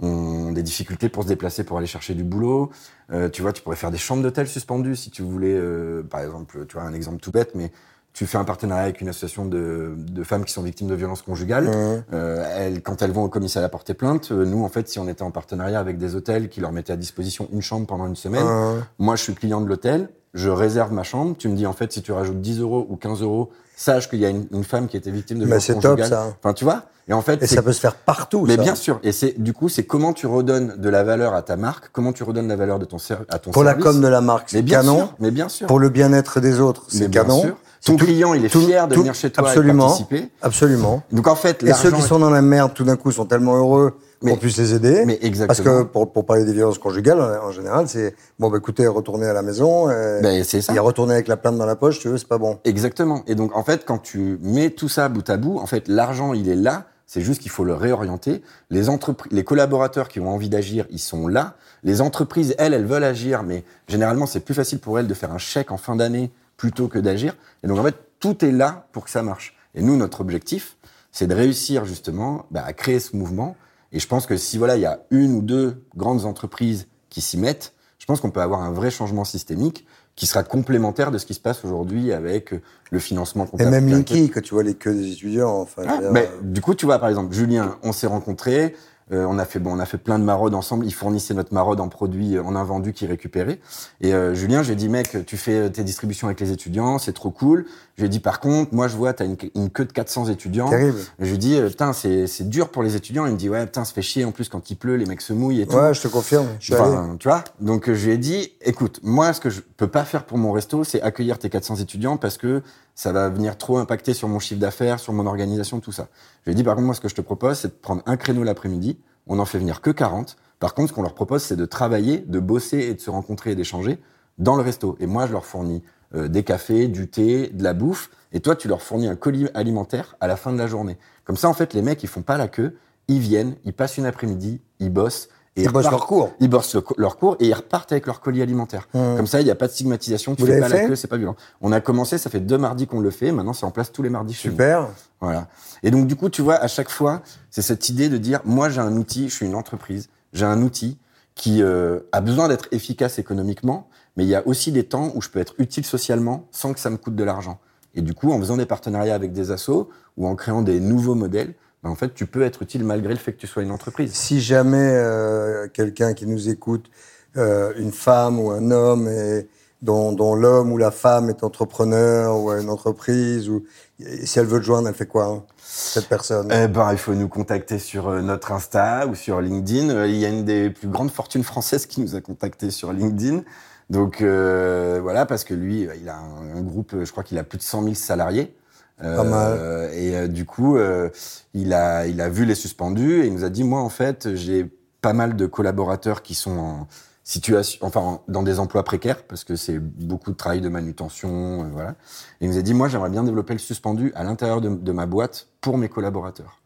ont 0.00 0.52
des 0.52 0.62
difficultés 0.62 1.08
pour 1.08 1.22
se 1.22 1.28
déplacer 1.28 1.64
pour 1.64 1.78
aller 1.78 1.86
chercher 1.86 2.14
du 2.14 2.24
boulot. 2.24 2.70
Euh, 3.12 3.28
tu 3.28 3.42
vois, 3.42 3.52
tu 3.52 3.62
pourrais 3.62 3.76
faire 3.76 3.90
des 3.90 3.98
chambres 3.98 4.22
d'hôtel 4.22 4.48
suspendues 4.48 4.96
si 4.96 5.10
tu 5.10 5.22
voulais, 5.22 5.54
euh, 5.54 6.02
par 6.02 6.20
exemple, 6.20 6.66
tu 6.66 6.74
vois, 6.74 6.84
un 6.84 6.94
exemple 6.94 7.20
tout 7.20 7.30
bête, 7.30 7.54
mais 7.54 7.70
tu 8.12 8.26
fais 8.26 8.38
un 8.38 8.44
partenariat 8.44 8.84
avec 8.84 9.00
une 9.00 9.08
association 9.08 9.44
de, 9.44 9.94
de 9.96 10.22
femmes 10.22 10.44
qui 10.44 10.52
sont 10.52 10.62
victimes 10.62 10.86
de 10.86 10.94
violences 10.94 11.22
conjugales. 11.22 11.68
Euh, 12.12 12.46
elles, 12.56 12.80
quand 12.80 13.02
elles 13.02 13.10
vont 13.10 13.24
au 13.24 13.28
commissariat 13.28 13.68
porter 13.68 13.94
plainte, 13.94 14.30
nous, 14.30 14.62
en 14.62 14.68
fait, 14.68 14.88
si 14.88 15.00
on 15.00 15.08
était 15.08 15.22
en 15.22 15.32
partenariat 15.32 15.80
avec 15.80 15.98
des 15.98 16.14
hôtels 16.14 16.48
qui 16.48 16.60
leur 16.60 16.70
mettaient 16.70 16.92
à 16.92 16.96
disposition 16.96 17.48
une 17.52 17.62
chambre 17.62 17.86
pendant 17.86 18.06
une 18.06 18.16
semaine, 18.16 18.46
moi, 18.98 19.16
je 19.16 19.22
suis 19.24 19.34
client 19.34 19.60
de 19.60 19.66
l'hôtel, 19.66 20.08
je 20.32 20.48
réserve 20.48 20.92
ma 20.92 21.02
chambre, 21.02 21.36
tu 21.36 21.48
me 21.48 21.56
dis, 21.56 21.66
en 21.66 21.72
fait, 21.72 21.92
si 21.92 22.02
tu 22.02 22.12
rajoutes 22.12 22.40
10 22.40 22.60
euros 22.60 22.86
ou 22.88 22.96
15 22.96 23.22
euros, 23.22 23.50
sache 23.76 24.08
qu'il 24.08 24.20
y 24.20 24.26
a 24.26 24.28
une, 24.28 24.46
une, 24.52 24.64
femme 24.64 24.86
qui 24.88 24.96
été 24.96 25.10
victime 25.10 25.38
de 25.38 25.46
Mais 25.46 25.60
c'est 25.60 25.78
top 25.78 26.00
ça. 26.00 26.26
Enfin, 26.38 26.52
tu 26.52 26.64
vois. 26.64 26.84
Et 27.06 27.12
en 27.12 27.20
fait, 27.20 27.42
et 27.42 27.46
ça 27.46 27.62
peut 27.62 27.72
se 27.72 27.80
faire 27.80 27.94
partout. 27.94 28.44
Mais 28.46 28.56
ça. 28.56 28.62
bien 28.62 28.74
sûr. 28.74 28.98
Et 29.02 29.12
c'est 29.12 29.40
du 29.40 29.52
coup, 29.52 29.68
c'est 29.68 29.84
comment 29.84 30.12
tu 30.12 30.26
redonnes 30.26 30.74
de 30.78 30.88
la 30.88 31.02
valeur 31.02 31.34
à 31.34 31.42
ta 31.42 31.56
marque, 31.56 31.90
comment 31.92 32.12
tu 32.12 32.22
redonnes 32.22 32.48
la 32.48 32.56
valeur 32.56 32.78
de 32.78 32.86
ton 32.86 32.96
à 33.28 33.38
ton 33.38 33.50
Pour 33.50 33.62
service. 33.62 33.84
la 33.84 33.90
com 33.90 34.00
de 34.00 34.08
la 34.08 34.20
marque, 34.20 34.48
c'est 34.50 34.64
canon. 34.64 34.98
Sûr, 34.98 35.14
mais 35.20 35.30
bien 35.30 35.48
sûr. 35.48 35.66
Pour 35.66 35.78
le 35.78 35.90
bien-être 35.90 36.40
des 36.40 36.60
autres, 36.60 36.84
c'est 36.88 37.10
canon. 37.10 37.42
Sûr. 37.42 37.56
Ton 37.84 37.96
client, 37.96 38.32
il 38.32 38.42
est 38.46 38.48
fier 38.48 38.88
de 38.88 38.94
venir 38.94 39.14
chez 39.14 39.28
toi 39.28 39.46
absolument, 39.46 39.84
et 39.84 39.88
participer. 39.88 40.28
Absolument. 40.40 41.02
Donc 41.12 41.28
en 41.28 41.34
fait, 41.34 41.62
et 41.62 41.74
ceux 41.74 41.90
qui 41.90 42.00
sont 42.00 42.18
dans 42.18 42.30
la 42.30 42.40
merde, 42.40 42.72
tout 42.72 42.84
d'un 42.84 42.96
coup, 42.96 43.12
sont 43.12 43.26
tellement 43.26 43.56
heureux 43.56 43.98
qu'on 44.24 44.36
puisse 44.36 44.56
les 44.56 44.74
aider. 44.74 45.04
Mais 45.06 45.18
exactement. 45.22 45.46
Parce 45.46 45.60
que 45.60 45.82
pour, 45.84 46.12
pour 46.12 46.26
parler 46.26 46.44
des 46.44 46.52
violences 46.52 46.78
conjugales, 46.78 47.20
en 47.20 47.50
général, 47.52 47.88
c'est 47.88 48.14
bon, 48.38 48.50
bah 48.50 48.58
écoutez, 48.58 48.86
retournez 48.86 49.26
à 49.26 49.32
la 49.32 49.42
maison. 49.42 49.90
Et, 49.90 50.20
ben, 50.22 50.44
c'est 50.44 50.60
ça. 50.60 50.74
Et 50.74 50.78
retourner 50.78 51.14
avec 51.14 51.28
la 51.28 51.36
plainte 51.36 51.56
dans 51.56 51.66
la 51.66 51.76
poche, 51.76 51.98
tu 51.98 52.08
veux, 52.08 52.18
c'est 52.18 52.28
pas 52.28 52.38
bon. 52.38 52.58
Exactement. 52.64 53.22
Et 53.26 53.34
donc 53.34 53.56
en 53.56 53.62
fait, 53.62 53.84
quand 53.84 53.98
tu 53.98 54.38
mets 54.42 54.70
tout 54.70 54.88
ça 54.88 55.08
bout 55.08 55.28
à 55.28 55.36
bout, 55.36 55.58
en 55.58 55.66
fait, 55.66 55.88
l'argent, 55.88 56.34
il 56.34 56.48
est 56.48 56.56
là. 56.56 56.86
C'est 57.06 57.20
juste 57.20 57.42
qu'il 57.42 57.50
faut 57.50 57.64
le 57.64 57.74
réorienter. 57.74 58.42
Les 58.70 58.88
entreprises, 58.88 59.30
les 59.30 59.44
collaborateurs 59.44 60.08
qui 60.08 60.20
ont 60.20 60.28
envie 60.30 60.48
d'agir, 60.48 60.86
ils 60.90 60.98
sont 60.98 61.28
là. 61.28 61.54
Les 61.82 62.00
entreprises, 62.00 62.54
elles, 62.58 62.72
elles 62.72 62.86
veulent 62.86 63.04
agir, 63.04 63.42
mais 63.42 63.62
généralement, 63.88 64.26
c'est 64.26 64.40
plus 64.40 64.54
facile 64.54 64.78
pour 64.78 64.98
elles 64.98 65.06
de 65.06 65.14
faire 65.14 65.30
un 65.30 65.38
chèque 65.38 65.70
en 65.70 65.76
fin 65.76 65.96
d'année 65.96 66.30
plutôt 66.56 66.88
que 66.88 66.98
d'agir. 66.98 67.36
Et 67.62 67.66
donc, 67.66 67.78
en 67.78 67.84
fait, 67.84 67.94
tout 68.20 68.42
est 68.42 68.52
là 68.52 68.86
pour 68.92 69.04
que 69.04 69.10
ça 69.10 69.22
marche. 69.22 69.54
Et 69.74 69.82
nous, 69.82 69.96
notre 69.96 70.22
objectif, 70.22 70.76
c'est 71.12 71.26
de 71.26 71.34
réussir 71.34 71.84
justement 71.84 72.46
bah, 72.50 72.64
à 72.66 72.72
créer 72.72 73.00
ce 73.00 73.16
mouvement. 73.16 73.54
Et 73.94 74.00
je 74.00 74.08
pense 74.08 74.26
que 74.26 74.36
si 74.36 74.58
voilà, 74.58 74.76
il 74.76 74.82
y 74.82 74.86
a 74.86 75.00
une 75.10 75.32
ou 75.32 75.40
deux 75.40 75.82
grandes 75.96 76.26
entreprises 76.26 76.88
qui 77.08 77.20
s'y 77.20 77.38
mettent, 77.38 77.72
je 77.98 78.06
pense 78.06 78.20
qu'on 78.20 78.30
peut 78.30 78.42
avoir 78.42 78.60
un 78.60 78.72
vrai 78.72 78.90
changement 78.90 79.24
systémique 79.24 79.86
qui 80.16 80.26
sera 80.26 80.42
complémentaire 80.42 81.10
de 81.10 81.18
ce 81.18 81.26
qui 81.26 81.34
se 81.34 81.40
passe 81.40 81.64
aujourd'hui 81.64 82.12
avec 82.12 82.54
le 82.90 82.98
financement 82.98 83.46
comptable. 83.46 83.68
Et 83.68 83.80
même 83.80 83.88
Linky, 83.88 84.30
que 84.30 84.40
tu 84.40 84.54
vois 84.54 84.62
les 84.62 84.74
queues 84.74 84.94
des 84.94 85.12
étudiants. 85.12 85.60
Enfin, 85.60 85.82
ah, 85.86 86.00
mais, 86.12 86.28
du 86.42 86.60
coup, 86.60 86.74
tu 86.74 86.86
vois, 86.86 86.98
par 86.98 87.08
exemple, 87.08 87.32
Julien, 87.34 87.78
on 87.82 87.92
s'est 87.92 88.06
rencontrés, 88.06 88.74
euh, 89.12 89.26
on 89.28 89.38
a 89.38 89.44
fait 89.44 89.58
bon, 89.58 89.72
on 89.72 89.78
a 89.78 89.86
fait 89.86 89.98
plein 89.98 90.18
de 90.18 90.24
maraudes 90.24 90.54
ensemble. 90.54 90.86
Il 90.86 90.94
fournissait 90.94 91.34
notre 91.34 91.52
maraude 91.52 91.80
en 91.80 91.88
produits 91.88 92.38
en 92.38 92.56
invendus 92.56 92.92
qu'il 92.92 93.08
récupérait. 93.08 93.60
Et 94.00 94.14
euh, 94.14 94.34
Julien, 94.34 94.62
j'ai 94.62 94.76
dit 94.76 94.88
mec, 94.88 95.24
tu 95.26 95.36
fais 95.36 95.70
tes 95.70 95.82
distributions 95.82 96.26
avec 96.26 96.40
les 96.40 96.52
étudiants, 96.52 96.98
c'est 96.98 97.12
trop 97.12 97.30
cool. 97.30 97.66
J'ai 97.96 98.08
dit 98.08 98.20
par 98.20 98.40
contre, 98.40 98.74
moi 98.74 98.88
je 98.88 98.96
vois 98.96 99.12
t'as 99.12 99.24
une, 99.24 99.36
une 99.54 99.70
queue 99.70 99.84
de 99.84 99.92
400 99.92 100.28
étudiants. 100.28 100.68
Terrible. 100.68 100.98
Je 101.20 101.30
lui 101.30 101.38
dis 101.38 101.60
putain 101.60 101.92
c'est 101.92 102.26
c'est 102.26 102.48
dur 102.48 102.70
pour 102.70 102.82
les 102.82 102.96
étudiants. 102.96 103.26
Il 103.26 103.32
me 103.32 103.38
dit 103.38 103.48
ouais 103.48 103.66
putain 103.66 103.84
ça 103.84 103.92
fait 103.92 104.02
chier 104.02 104.24
en 104.24 104.32
plus 104.32 104.48
quand 104.48 104.70
il 104.70 104.76
pleut, 104.76 104.96
les 104.96 105.06
mecs 105.06 105.20
se 105.20 105.32
mouillent 105.32 105.60
et 105.60 105.66
tout. 105.66 105.76
Ouais, 105.76 105.94
je 105.94 106.02
te 106.02 106.08
confirme. 106.08 106.48
Je 106.58 106.74
enfin, 106.74 107.16
tu 107.18 107.28
vois. 107.28 107.44
Donc 107.60 107.92
je 107.92 108.06
lui 108.06 108.12
ai 108.12 108.18
dit 108.18 108.52
écoute, 108.62 109.00
moi 109.02 109.32
ce 109.32 109.40
que 109.40 109.50
je 109.50 109.60
peux 109.60 109.88
pas 109.88 110.04
faire 110.04 110.24
pour 110.24 110.38
mon 110.38 110.52
resto, 110.52 110.82
c'est 110.84 111.02
accueillir 111.02 111.38
tes 111.38 111.50
400 111.50 111.76
étudiants 111.76 112.16
parce 112.16 112.36
que 112.36 112.62
ça 112.94 113.12
va 113.12 113.28
venir 113.28 113.56
trop 113.58 113.78
impacter 113.78 114.14
sur 114.14 114.28
mon 114.28 114.38
chiffre 114.38 114.60
d'affaires, 114.60 114.98
sur 114.98 115.12
mon 115.12 115.26
organisation, 115.26 115.80
tout 115.80 115.92
ça. 115.92 116.08
Je 116.42 116.50
lui 116.50 116.52
ai 116.52 116.54
dit 116.54 116.64
par 116.64 116.74
contre 116.74 116.86
moi 116.86 116.94
ce 116.94 117.00
que 117.00 117.08
je 117.08 117.14
te 117.14 117.20
propose, 117.20 117.58
c'est 117.58 117.68
de 117.68 117.72
prendre 117.72 118.02
un 118.06 118.16
créneau 118.16 118.42
l'après-midi 118.42 118.98
on 119.26 119.38
en 119.38 119.44
fait 119.44 119.58
venir 119.58 119.80
que 119.80 119.90
40. 119.90 120.36
Par 120.60 120.74
contre, 120.74 120.90
ce 120.90 120.94
qu'on 120.94 121.02
leur 121.02 121.14
propose, 121.14 121.42
c'est 121.42 121.56
de 121.56 121.66
travailler, 121.66 122.18
de 122.18 122.38
bosser 122.38 122.78
et 122.78 122.94
de 122.94 123.00
se 123.00 123.10
rencontrer 123.10 123.52
et 123.52 123.54
d'échanger 123.54 123.98
dans 124.38 124.56
le 124.56 124.62
resto. 124.62 124.96
Et 125.00 125.06
moi, 125.06 125.26
je 125.26 125.32
leur 125.32 125.44
fournis 125.44 125.82
euh, 126.14 126.28
des 126.28 126.42
cafés, 126.42 126.88
du 126.88 127.08
thé, 127.08 127.48
de 127.48 127.62
la 127.62 127.72
bouffe. 127.72 128.10
Et 128.32 128.40
toi, 128.40 128.56
tu 128.56 128.68
leur 128.68 128.82
fournis 128.82 129.08
un 129.08 129.16
colis 129.16 129.48
alimentaire 129.54 130.16
à 130.20 130.26
la 130.26 130.36
fin 130.36 130.52
de 130.52 130.58
la 130.58 130.66
journée. 130.66 130.98
Comme 131.24 131.36
ça, 131.36 131.48
en 131.48 131.54
fait, 131.54 131.74
les 131.74 131.82
mecs, 131.82 132.02
ils 132.02 132.08
font 132.08 132.22
pas 132.22 132.36
la 132.36 132.48
queue. 132.48 132.76
Ils 133.08 133.20
viennent, 133.20 133.56
ils 133.64 133.72
passent 133.72 133.98
une 133.98 134.06
après-midi, 134.06 134.60
ils 134.80 134.90
bossent. 134.90 135.28
Et 135.56 135.62
ils, 135.62 135.70
bossent 135.70 135.90
leur 135.90 136.06
cours. 136.06 136.32
Ils 136.40 136.48
bossent 136.48 136.76
leur 136.96 137.16
cours 137.16 137.36
et 137.38 137.46
ils 137.46 137.54
repartent 137.54 137.92
avec 137.92 138.06
leur 138.06 138.20
colis 138.20 138.42
alimentaire. 138.42 138.88
Mmh. 138.92 139.16
Comme 139.16 139.26
ça, 139.26 139.40
il 139.40 139.44
n'y 139.44 139.52
a 139.52 139.54
pas 139.54 139.68
de 139.68 139.72
stigmatisation. 139.72 140.34
Tu 140.34 140.42
Vous 140.42 140.48
fais 140.48 140.58
pas 140.58 140.68
fait 140.68 140.82
la 140.82 140.88
queue, 140.88 140.96
c'est 140.96 141.06
pas 141.06 141.16
violent. 141.16 141.36
On 141.60 141.70
a 141.70 141.80
commencé, 141.80 142.18
ça 142.18 142.28
fait 142.28 142.40
deux 142.40 142.58
mardis 142.58 142.88
qu'on 142.88 142.98
le 142.98 143.10
fait. 143.10 143.30
Maintenant, 143.30 143.52
c'est 143.52 143.64
en 143.64 143.70
place 143.70 143.92
tous 143.92 144.02
les 144.02 144.10
mardis. 144.10 144.34
Super. 144.34 144.88
Voilà. 145.20 145.46
Et 145.84 145.92
donc, 145.92 146.08
du 146.08 146.16
coup, 146.16 146.28
tu 146.28 146.42
vois, 146.42 146.56
à 146.56 146.66
chaque 146.66 146.90
fois, 146.90 147.22
c'est 147.50 147.62
cette 147.62 147.88
idée 147.88 148.08
de 148.08 148.18
dire, 148.18 148.40
moi, 148.44 148.68
j'ai 148.68 148.80
un 148.80 148.96
outil, 148.96 149.28
je 149.28 149.34
suis 149.34 149.46
une 149.46 149.54
entreprise, 149.54 150.08
j'ai 150.32 150.44
un 150.44 150.60
outil 150.60 150.98
qui 151.36 151.62
euh, 151.62 152.00
a 152.12 152.20
besoin 152.20 152.48
d'être 152.48 152.66
efficace 152.72 153.18
économiquement, 153.18 153.88
mais 154.16 154.24
il 154.24 154.28
y 154.28 154.34
a 154.34 154.46
aussi 154.46 154.72
des 154.72 154.84
temps 154.84 155.12
où 155.14 155.22
je 155.22 155.28
peux 155.28 155.40
être 155.40 155.54
utile 155.58 155.84
socialement 155.84 156.46
sans 156.50 156.72
que 156.72 156.80
ça 156.80 156.90
me 156.90 156.96
coûte 156.96 157.16
de 157.16 157.24
l'argent. 157.24 157.58
Et 157.94 158.02
du 158.02 158.14
coup, 158.14 158.32
en 158.32 158.38
faisant 158.38 158.56
des 158.56 158.66
partenariats 158.66 159.14
avec 159.14 159.32
des 159.32 159.50
assos 159.50 159.88
ou 160.16 160.26
en 160.26 160.34
créant 160.34 160.62
des 160.62 160.80
nouveaux 160.80 161.14
modèles, 161.14 161.54
ben, 161.82 161.90
en 161.90 161.94
fait, 161.94 162.14
tu 162.14 162.26
peux 162.26 162.42
être 162.42 162.62
utile 162.62 162.84
malgré 162.84 163.12
le 163.12 163.18
fait 163.18 163.32
que 163.32 163.38
tu 163.38 163.46
sois 163.46 163.62
une 163.62 163.70
entreprise. 163.70 164.12
Si 164.12 164.40
jamais 164.40 164.78
euh, 164.78 165.68
quelqu'un 165.68 166.14
qui 166.14 166.26
nous 166.26 166.48
écoute, 166.48 166.90
euh, 167.36 167.72
une 167.76 167.92
femme 167.92 168.40
ou 168.40 168.50
un 168.50 168.70
homme, 168.70 169.06
et 169.08 169.48
dont, 169.82 170.12
dont 170.12 170.34
l'homme 170.34 170.72
ou 170.72 170.78
la 170.78 170.90
femme 170.90 171.28
est 171.28 171.44
entrepreneur 171.44 172.40
ou 172.40 172.50
a 172.50 172.60
une 172.60 172.70
entreprise, 172.70 173.50
ou 173.50 173.64
si 174.24 174.38
elle 174.38 174.46
veut 174.46 174.60
te 174.60 174.64
joindre, 174.64 174.88
elle 174.88 174.94
fait 174.94 175.06
quoi 175.06 175.26
hein, 175.26 175.42
cette 175.58 176.08
personne? 176.08 176.50
Eh 176.50 176.68
ben, 176.68 176.90
il 176.90 176.98
faut 176.98 177.14
nous 177.14 177.28
contacter 177.28 177.78
sur 177.78 178.08
euh, 178.08 178.22
notre 178.22 178.52
Insta 178.52 179.06
ou 179.06 179.14
sur 179.14 179.40
LinkedIn. 179.40 180.06
Il 180.06 180.16
y 180.16 180.24
a 180.24 180.28
une 180.30 180.44
des 180.44 180.70
plus 180.70 180.88
grandes 180.88 181.10
fortunes 181.10 181.44
françaises 181.44 181.86
qui 181.86 182.00
nous 182.00 182.16
a 182.16 182.20
contactés 182.20 182.70
sur 182.70 182.92
LinkedIn. 182.92 183.42
Donc 183.90 184.22
euh, 184.22 184.98
voilà, 185.02 185.26
parce 185.26 185.44
que 185.44 185.54
lui, 185.54 185.88
il 186.00 186.08
a 186.08 186.16
un, 186.16 186.56
un 186.56 186.62
groupe, 186.62 186.94
je 187.04 187.10
crois 187.10 187.22
qu'il 187.22 187.38
a 187.38 187.44
plus 187.44 187.58
de 187.58 187.62
100 187.62 187.82
000 187.82 187.94
salariés. 187.94 188.54
Euh, 189.02 189.16
Pas 189.16 189.24
mal. 189.24 189.94
Et 189.94 190.16
euh, 190.16 190.28
du 190.28 190.44
coup, 190.44 190.76
euh, 190.76 191.10
il 191.52 191.72
a 191.72 192.06
il 192.06 192.20
a 192.20 192.28
vu 192.28 192.44
les 192.44 192.54
suspendus 192.54 193.22
et 193.22 193.26
il 193.26 193.34
nous 193.34 193.44
a 193.44 193.50
dit 193.50 193.64
moi 193.64 193.80
en 193.80 193.88
fait 193.88 194.34
j'ai 194.34 194.70
pas 195.00 195.12
mal 195.12 195.36
de 195.36 195.46
collaborateurs 195.46 196.22
qui 196.22 196.34
sont 196.34 196.58
en 196.58 196.86
situation, 197.24 197.84
enfin 197.86 198.20
dans 198.28 198.42
des 198.42 198.58
emplois 198.60 198.84
précaires 198.84 199.22
parce 199.24 199.44
que 199.44 199.56
c'est 199.56 199.78
beaucoup 199.78 200.30
de 200.30 200.36
travail 200.36 200.60
de 200.60 200.68
manutention, 200.68 201.68
voilà. 201.72 201.90
Et 202.40 202.44
il 202.46 202.50
nous 202.50 202.58
a 202.58 202.62
dit 202.62 202.74
moi 202.74 202.88
j'aimerais 202.88 203.10
bien 203.10 203.24
développer 203.24 203.54
le 203.54 203.58
suspendu 203.58 204.12
à 204.14 204.22
l'intérieur 204.22 204.60
de, 204.60 204.68
de 204.68 204.92
ma 204.92 205.06
boîte 205.06 205.48
pour 205.60 205.76
mes 205.76 205.88
collaborateurs. 205.88 206.60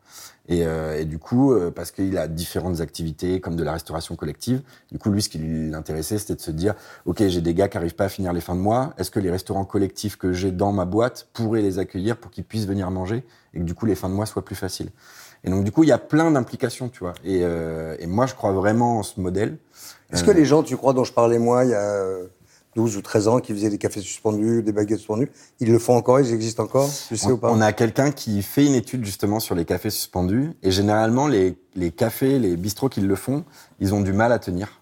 Et, 0.49 0.65
euh, 0.65 0.99
et, 0.99 1.05
du 1.05 1.19
coup, 1.19 1.53
euh, 1.53 1.71
parce 1.71 1.91
qu'il 1.91 2.17
a 2.17 2.27
différentes 2.27 2.81
activités 2.81 3.39
comme 3.41 3.55
de 3.55 3.63
la 3.63 3.73
restauration 3.73 4.17
collective, 4.17 4.63
du 4.91 4.99
coup, 4.99 5.11
lui, 5.11 5.21
ce 5.21 5.29
qui 5.29 5.39
l'intéressait, 5.39 6.17
c'était 6.17 6.37
de 6.37 6.41
se 6.41 6.51
dire, 6.51 6.75
OK, 7.05 7.23
j'ai 7.27 7.43
des 7.43 7.53
gars 7.53 7.69
qui 7.69 7.77
arrivent 7.77 7.95
pas 7.95 8.07
à 8.07 8.09
finir 8.09 8.33
les 8.33 8.41
fins 8.41 8.55
de 8.55 8.61
mois, 8.61 8.95
est-ce 8.97 9.11
que 9.11 9.21
les 9.21 9.31
restaurants 9.31 9.67
collectifs 9.67 10.17
que 10.17 10.33
j'ai 10.33 10.51
dans 10.51 10.73
ma 10.73 10.87
boîte 10.87 11.29
pourraient 11.35 11.61
les 11.61 11.79
accueillir 11.79 12.17
pour 12.17 12.31
qu'ils 12.31 12.45
puissent 12.45 12.67
venir 12.67 12.91
manger 12.91 13.25
et 13.53 13.59
que 13.59 13.65
du 13.65 13.75
coup, 13.75 13.85
les 13.85 13.95
fins 13.95 14.09
de 14.09 14.15
mois 14.15 14.27
soient 14.27 14.45
plus 14.45 14.57
faciles? 14.57 14.91
Et 15.45 15.51
donc, 15.51 15.65
du 15.65 15.71
coup, 15.71 15.85
il 15.85 15.89
y 15.89 15.93
a 15.93 15.99
plein 15.99 16.31
d'implications, 16.31 16.89
tu 16.89 17.01
vois. 17.01 17.13
Et, 17.25 17.41
euh, 17.43 17.97
et, 17.99 18.07
moi, 18.07 18.27
je 18.27 18.35
crois 18.35 18.53
vraiment 18.53 18.99
en 18.99 19.03
ce 19.03 19.21
modèle. 19.21 19.59
Est-ce 20.11 20.25
que 20.25 20.31
les 20.31 20.47
gens, 20.47 20.63
tu 20.63 20.77
crois, 20.77 20.95
dont 20.95 21.05
je 21.05 21.13
parlais 21.13 21.39
moi, 21.39 21.65
il 21.65 21.71
y 21.71 21.75
a 21.75 22.03
12 22.79 22.97
ou 22.97 23.03
13 23.03 23.27
ans 23.27 23.41
qui 23.41 23.53
faisaient 23.53 23.71
des 23.71 23.79
cafés 23.79 24.01
suspendus, 24.01 24.63
des 24.63 24.71
baguettes 24.71 24.99
suspendues. 24.99 25.33
Ils 25.59 25.73
le 25.73 25.81
font 25.81 25.97
encore, 25.97 26.21
ils 26.21 26.33
existent 26.33 26.63
encore, 26.63 26.89
tu 27.09 27.17
sais 27.17 27.27
on, 27.27 27.33
ou 27.33 27.37
pas 27.37 27.51
On 27.51 27.61
a 27.61 27.73
quelqu'un 27.73 28.13
qui 28.13 28.41
fait 28.43 28.65
une 28.65 28.75
étude 28.75 29.05
justement 29.05 29.41
sur 29.41 29.57
les 29.57 29.65
cafés 29.65 29.91
suspendus 29.91 30.53
et 30.63 30.71
généralement 30.71 31.27
les, 31.27 31.59
les 31.75 31.91
cafés, 31.91 32.39
les 32.39 32.57
bistrots 32.57 32.89
qui 32.89 33.01
le 33.01 33.17
font, 33.17 33.45
ils 33.81 33.95
ont 33.95 34.01
du 34.01 34.13
mal 34.13 34.31
à 34.31 34.39
tenir. 34.39 34.81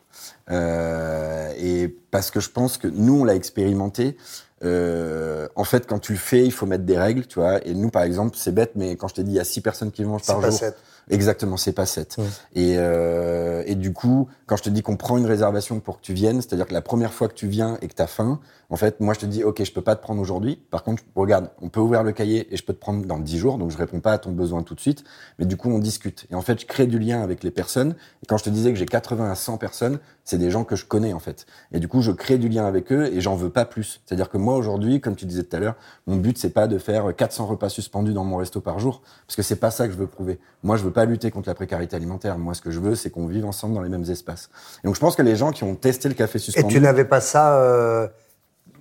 Euh, 0.51 1.51
et 1.59 1.89
parce 2.11 2.31
que 2.31 2.39
je 2.39 2.51
pense 2.51 2.77
que 2.77 2.87
nous 2.87 3.21
on 3.21 3.25
l'a 3.25 3.35
expérimenté. 3.35 4.19
Euh, 4.63 5.49
en 5.57 5.65
fait, 5.65 5.87
quand 5.87 5.99
tu 5.99 6.13
le 6.13 6.19
fais, 6.19 6.45
il 6.45 6.53
faut 6.53 6.67
mettre 6.67 6.85
des 6.85 6.99
règles, 6.99 7.27
tu 7.27 7.39
vois. 7.39 7.67
Et 7.67 7.75
nous, 7.75 7.91
par 7.91 8.03
exemple, 8.03 8.37
c'est 8.39 8.55
bête, 8.55 8.73
mais 8.75 8.97
quand 8.97 9.09
je 9.09 9.15
t'ai 9.15 9.23
dit 9.23 9.33
il 9.33 9.37
y 9.37 9.41
a 9.41 9.45
six 9.45 9.63
personnes 9.63 9.91
qui 9.91 10.05
mangent 10.05 10.27
par 10.27 10.41
pas 10.41 10.51
jour, 10.51 10.59
7. 10.59 10.77
Exactement, 11.09 11.57
c'est 11.57 11.73
pas 11.73 11.87
7. 11.87 12.17
Ouais. 12.19 12.25
Et, 12.55 12.75
euh, 12.79 13.63
et 13.67 13.77
du 13.77 13.93
coup, 13.93 14.29
quand 14.47 14.57
je 14.57 14.65
te 14.65 14.71
dis 14.71 14.83
qu'on 14.83 14.97
prend 14.97 15.17
une 15.19 15.27
réservation 15.27 15.79
pour 15.79 15.99
que 15.99 16.03
tu 16.03 16.13
viennes, 16.13 16.41
c'est-à-dire 16.41 16.67
que 16.67 16.75
la 16.75 16.83
première 16.83 17.13
fois 17.13 17.29
que 17.29 17.35
tu 17.35 17.47
viens 17.47 17.79
et 17.81 17.87
que 17.87 17.95
tu 17.95 18.03
as 18.03 18.09
faim, 18.09 18.41
en 18.71 18.77
fait, 18.77 18.99
moi 18.99 19.15
je 19.15 19.21
te 19.21 19.27
dis, 19.27 19.45
ok, 19.45 19.63
je 19.63 19.73
peux 19.73 19.83
pas 19.83 19.95
te 19.95 20.03
prendre 20.03 20.21
aujourd'hui. 20.21 20.57
Par 20.71 20.83
contre, 20.83 21.05
regarde, 21.15 21.51
on 21.63 21.69
peut 21.69 21.79
ouvrir 21.79 22.03
le 22.03 22.11
cahier 22.11 22.53
et 22.53 22.57
je 22.57 22.65
peux 22.65 22.73
te 22.73 22.81
prendre 22.81 23.07
dans 23.07 23.21
10 23.21 23.39
jours, 23.39 23.59
donc 23.59 23.71
je 23.71 23.77
réponds 23.77 24.01
pas 24.01 24.13
à 24.13 24.19
ton 24.19 24.33
besoin 24.33 24.65
tout 24.65 24.75
de 24.75 24.81
suite. 24.81 25.05
Mais 25.39 25.47
du 25.47 25.57
coup, 25.57 25.71
on 25.71 25.79
discute. 25.79 26.27
Et 26.31 26.35
en 26.35 26.43
fait, 26.43 26.61
je 26.61 26.67
crée 26.67 26.89
du 26.89 26.99
lien 26.99 27.23
avec 27.23 27.45
les 27.45 27.53
personnes. 27.53 27.95
Et 28.23 28.27
quand 28.27 28.37
je 28.37 28.45
te 28.45 28.51
disais 28.51 28.73
que 28.73 28.79
j'ai 28.79 28.87
80 28.87 29.31
à 29.31 29.35
100 29.37 29.59
personnes, 29.59 30.01
c'est 30.25 30.39
des 30.39 30.51
gens 30.51 30.65
que 30.65 30.75
je 30.75 30.85
connais 30.85 31.13
en 31.13 31.21
fait. 31.21 31.47
Et 31.71 31.79
du 31.79 31.87
coup, 31.87 32.03
je 32.03 32.11
crée 32.11 32.39
du 32.39 32.49
lien 32.49 32.67
avec 32.67 32.91
eux 32.91 33.07
et 33.07 33.21
j'en 33.21 33.37
veux 33.37 33.51
pas 33.51 33.65
plus. 33.65 34.01
C'est-à-dire 34.05 34.29
que 34.29 34.39
moi 34.39 34.57
aujourd'hui, 34.57 35.01
comme 35.01 35.15
tu 35.15 35.25
disais 35.25 35.45
tout 35.45 35.55
à 35.55 35.61
l'heure, 35.61 35.77
mon 36.09 36.17
but 36.17 36.37
c'est 36.37 36.51
pas 36.51 36.67
de 36.67 36.79
faire 36.79 37.15
400 37.15 37.47
repas 37.47 37.69
suspendus 37.69 38.13
dans 38.13 38.25
mon 38.25 38.37
resto 38.37 38.61
par 38.61 38.81
jour, 38.81 39.03
parce 39.27 39.37
que 39.37 39.43
c'est 39.43 39.57
pas 39.57 39.71
ça 39.71 39.87
que 39.87 39.93
je 39.93 39.99
veux 39.99 40.09
prouver. 40.09 40.41
Moi, 40.65 40.77
je 40.77 40.83
veux 40.83 40.91
pas 40.97 41.05
lutter 41.05 41.31
contre 41.31 41.49
la 41.49 41.55
précarité 41.55 41.95
alimentaire. 41.95 42.39
Moi, 42.39 42.55
ce 42.55 42.63
que 42.63 42.71
je 42.71 42.81
veux, 42.81 42.95
c'est 42.97 43.11
qu'on 43.11 43.27
vive 43.27 43.45
ensemble 43.45 43.75
dans 43.75 43.83
les 43.83 43.89
mêmes 43.91 44.11
espaces. 44.11 44.49
Et 44.83 44.87
donc, 44.89 44.95
je 44.97 45.01
pense 45.01 45.15
que 45.15 45.23
les 45.23 45.37
gens 45.37 45.51
qui 45.53 45.63
ont 45.63 45.75
testé 45.77 46.09
le 46.09 46.15
café 46.15 46.39
suspendu. 46.39 46.67
Et 46.67 46.69
tu 46.77 46.81
n'avais 46.81 47.05
pas 47.05 47.21
ça, 47.21 47.59
euh, 47.61 48.09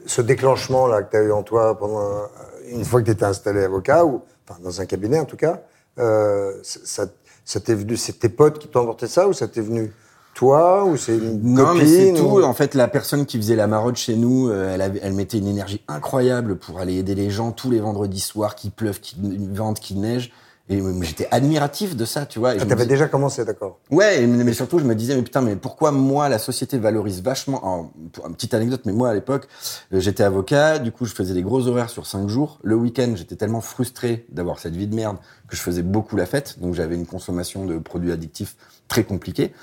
ce 0.06 0.22
déclenchement 0.22 0.88
là 0.88 1.04
que 1.04 1.12
tu 1.12 1.18
as 1.18 1.22
eu 1.24 1.32
en 1.32 1.44
toi 1.44 1.78
pendant 1.78 2.00
un- 2.00 2.30
une 2.72 2.86
fois 2.86 3.02
que 3.02 3.06
tu 3.06 3.12
étais 3.12 3.26
installé 3.26 3.64
avocat 3.64 4.06
ou 4.06 4.22
enfin 4.48 4.60
dans 4.64 4.80
un 4.82 4.86
cabinet 4.86 5.20
en 5.20 5.26
tout 5.26 5.36
cas, 5.38 5.62
euh, 6.00 6.54
ça, 6.64 7.06
ça 7.44 7.60
t'est 7.60 7.76
venu, 7.76 7.98
c'est 7.98 8.14
tes 8.20 8.30
potes 8.30 8.58
qui 8.60 8.68
t'ont 8.70 8.82
apporté 8.84 9.08
ça 9.08 9.28
ou 9.28 9.34
ça 9.34 9.48
t'est 9.48 9.62
venu 9.62 9.92
toi 10.36 10.86
ou 10.86 10.96
c'est 10.98 11.18
une 11.18 11.42
Non, 11.54 11.66
copine 11.66 11.82
mais 11.82 11.88
c'est 11.88 12.14
tout. 12.14 12.24
ou- 12.26 12.44
En 12.44 12.54
fait, 12.54 12.76
la 12.76 12.88
personne 12.88 13.26
qui 13.26 13.38
faisait 13.38 13.56
la 13.56 13.68
maraude 13.68 13.96
chez 13.98 14.16
nous, 14.16 14.50
euh, 14.50 14.74
elle, 14.74 14.82
avait, 14.82 15.00
elle 15.04 15.14
mettait 15.14 15.38
une 15.40 15.48
énergie 15.48 15.82
incroyable 15.88 16.56
pour 16.58 16.80
aller 16.80 16.96
aider 16.96 17.16
les 17.16 17.30
gens 17.30 17.52
tous 17.52 17.70
les 17.72 17.80
vendredis 17.80 18.20
soirs, 18.20 18.56
qu'il 18.56 18.72
pleuve, 18.72 19.00
qu'il 19.00 19.18
vente, 19.54 19.80
qu'il 19.80 20.00
neige. 20.02 20.32
Et 20.68 20.82
j'étais 21.02 21.28
admiratif 21.30 21.96
de 21.96 22.06
ça, 22.06 22.26
tu 22.26 22.40
vois. 22.40 22.54
Ah, 22.60 22.66
t'avais 22.66 22.88
déjà 22.88 23.08
commencé, 23.08 23.46
d'accord. 23.46 23.80
Ouais, 23.92 24.26
mais 24.26 24.54
surtout, 24.54 24.80
je 24.80 24.84
me 24.84 24.96
disais, 24.96 25.16
mais 25.16 25.22
putain, 25.22 25.42
mais 25.42 25.56
pourquoi 25.56 25.92
moi, 25.92 26.28
la 26.28 26.40
société 26.40 26.80
valorise 26.80 27.22
vachement. 27.22 27.66
En, 27.68 27.92
une 28.28 28.34
petite 28.34 28.56
anecdote, 28.56 28.82
mais 28.86 28.92
moi, 28.92 29.10
à 29.10 29.14
l'époque, 29.14 29.48
euh, 29.94 30.00
j'étais 30.00 30.24
avocat, 30.24 30.80
du 30.80 30.92
coup, 30.92 31.06
je 31.06 31.14
faisais 31.14 31.36
des 31.36 31.44
gros 31.44 31.68
horaires 31.68 31.92
sur 31.92 32.08
cinq 32.08 32.30
jours. 32.30 32.60
Le 32.64 32.76
week-end, 32.76 33.14
j'étais 33.16 33.36
tellement 33.36 33.62
frustré 33.62 34.26
d'avoir 34.30 34.58
cette 34.58 34.76
vie 34.76 34.88
de 34.88 34.96
merde 34.96 35.18
que 35.48 35.56
je 35.56 35.62
faisais 35.62 35.84
beaucoup 35.84 36.16
la 36.16 36.26
fête. 36.26 36.60
Donc, 36.60 36.74
j'avais 36.74 36.96
une 36.96 37.06
consommation 37.06 37.66
de 37.66 37.78
produits 37.78 38.12
addictifs 38.12 38.56
très 38.88 39.04
compliquée. 39.04 39.54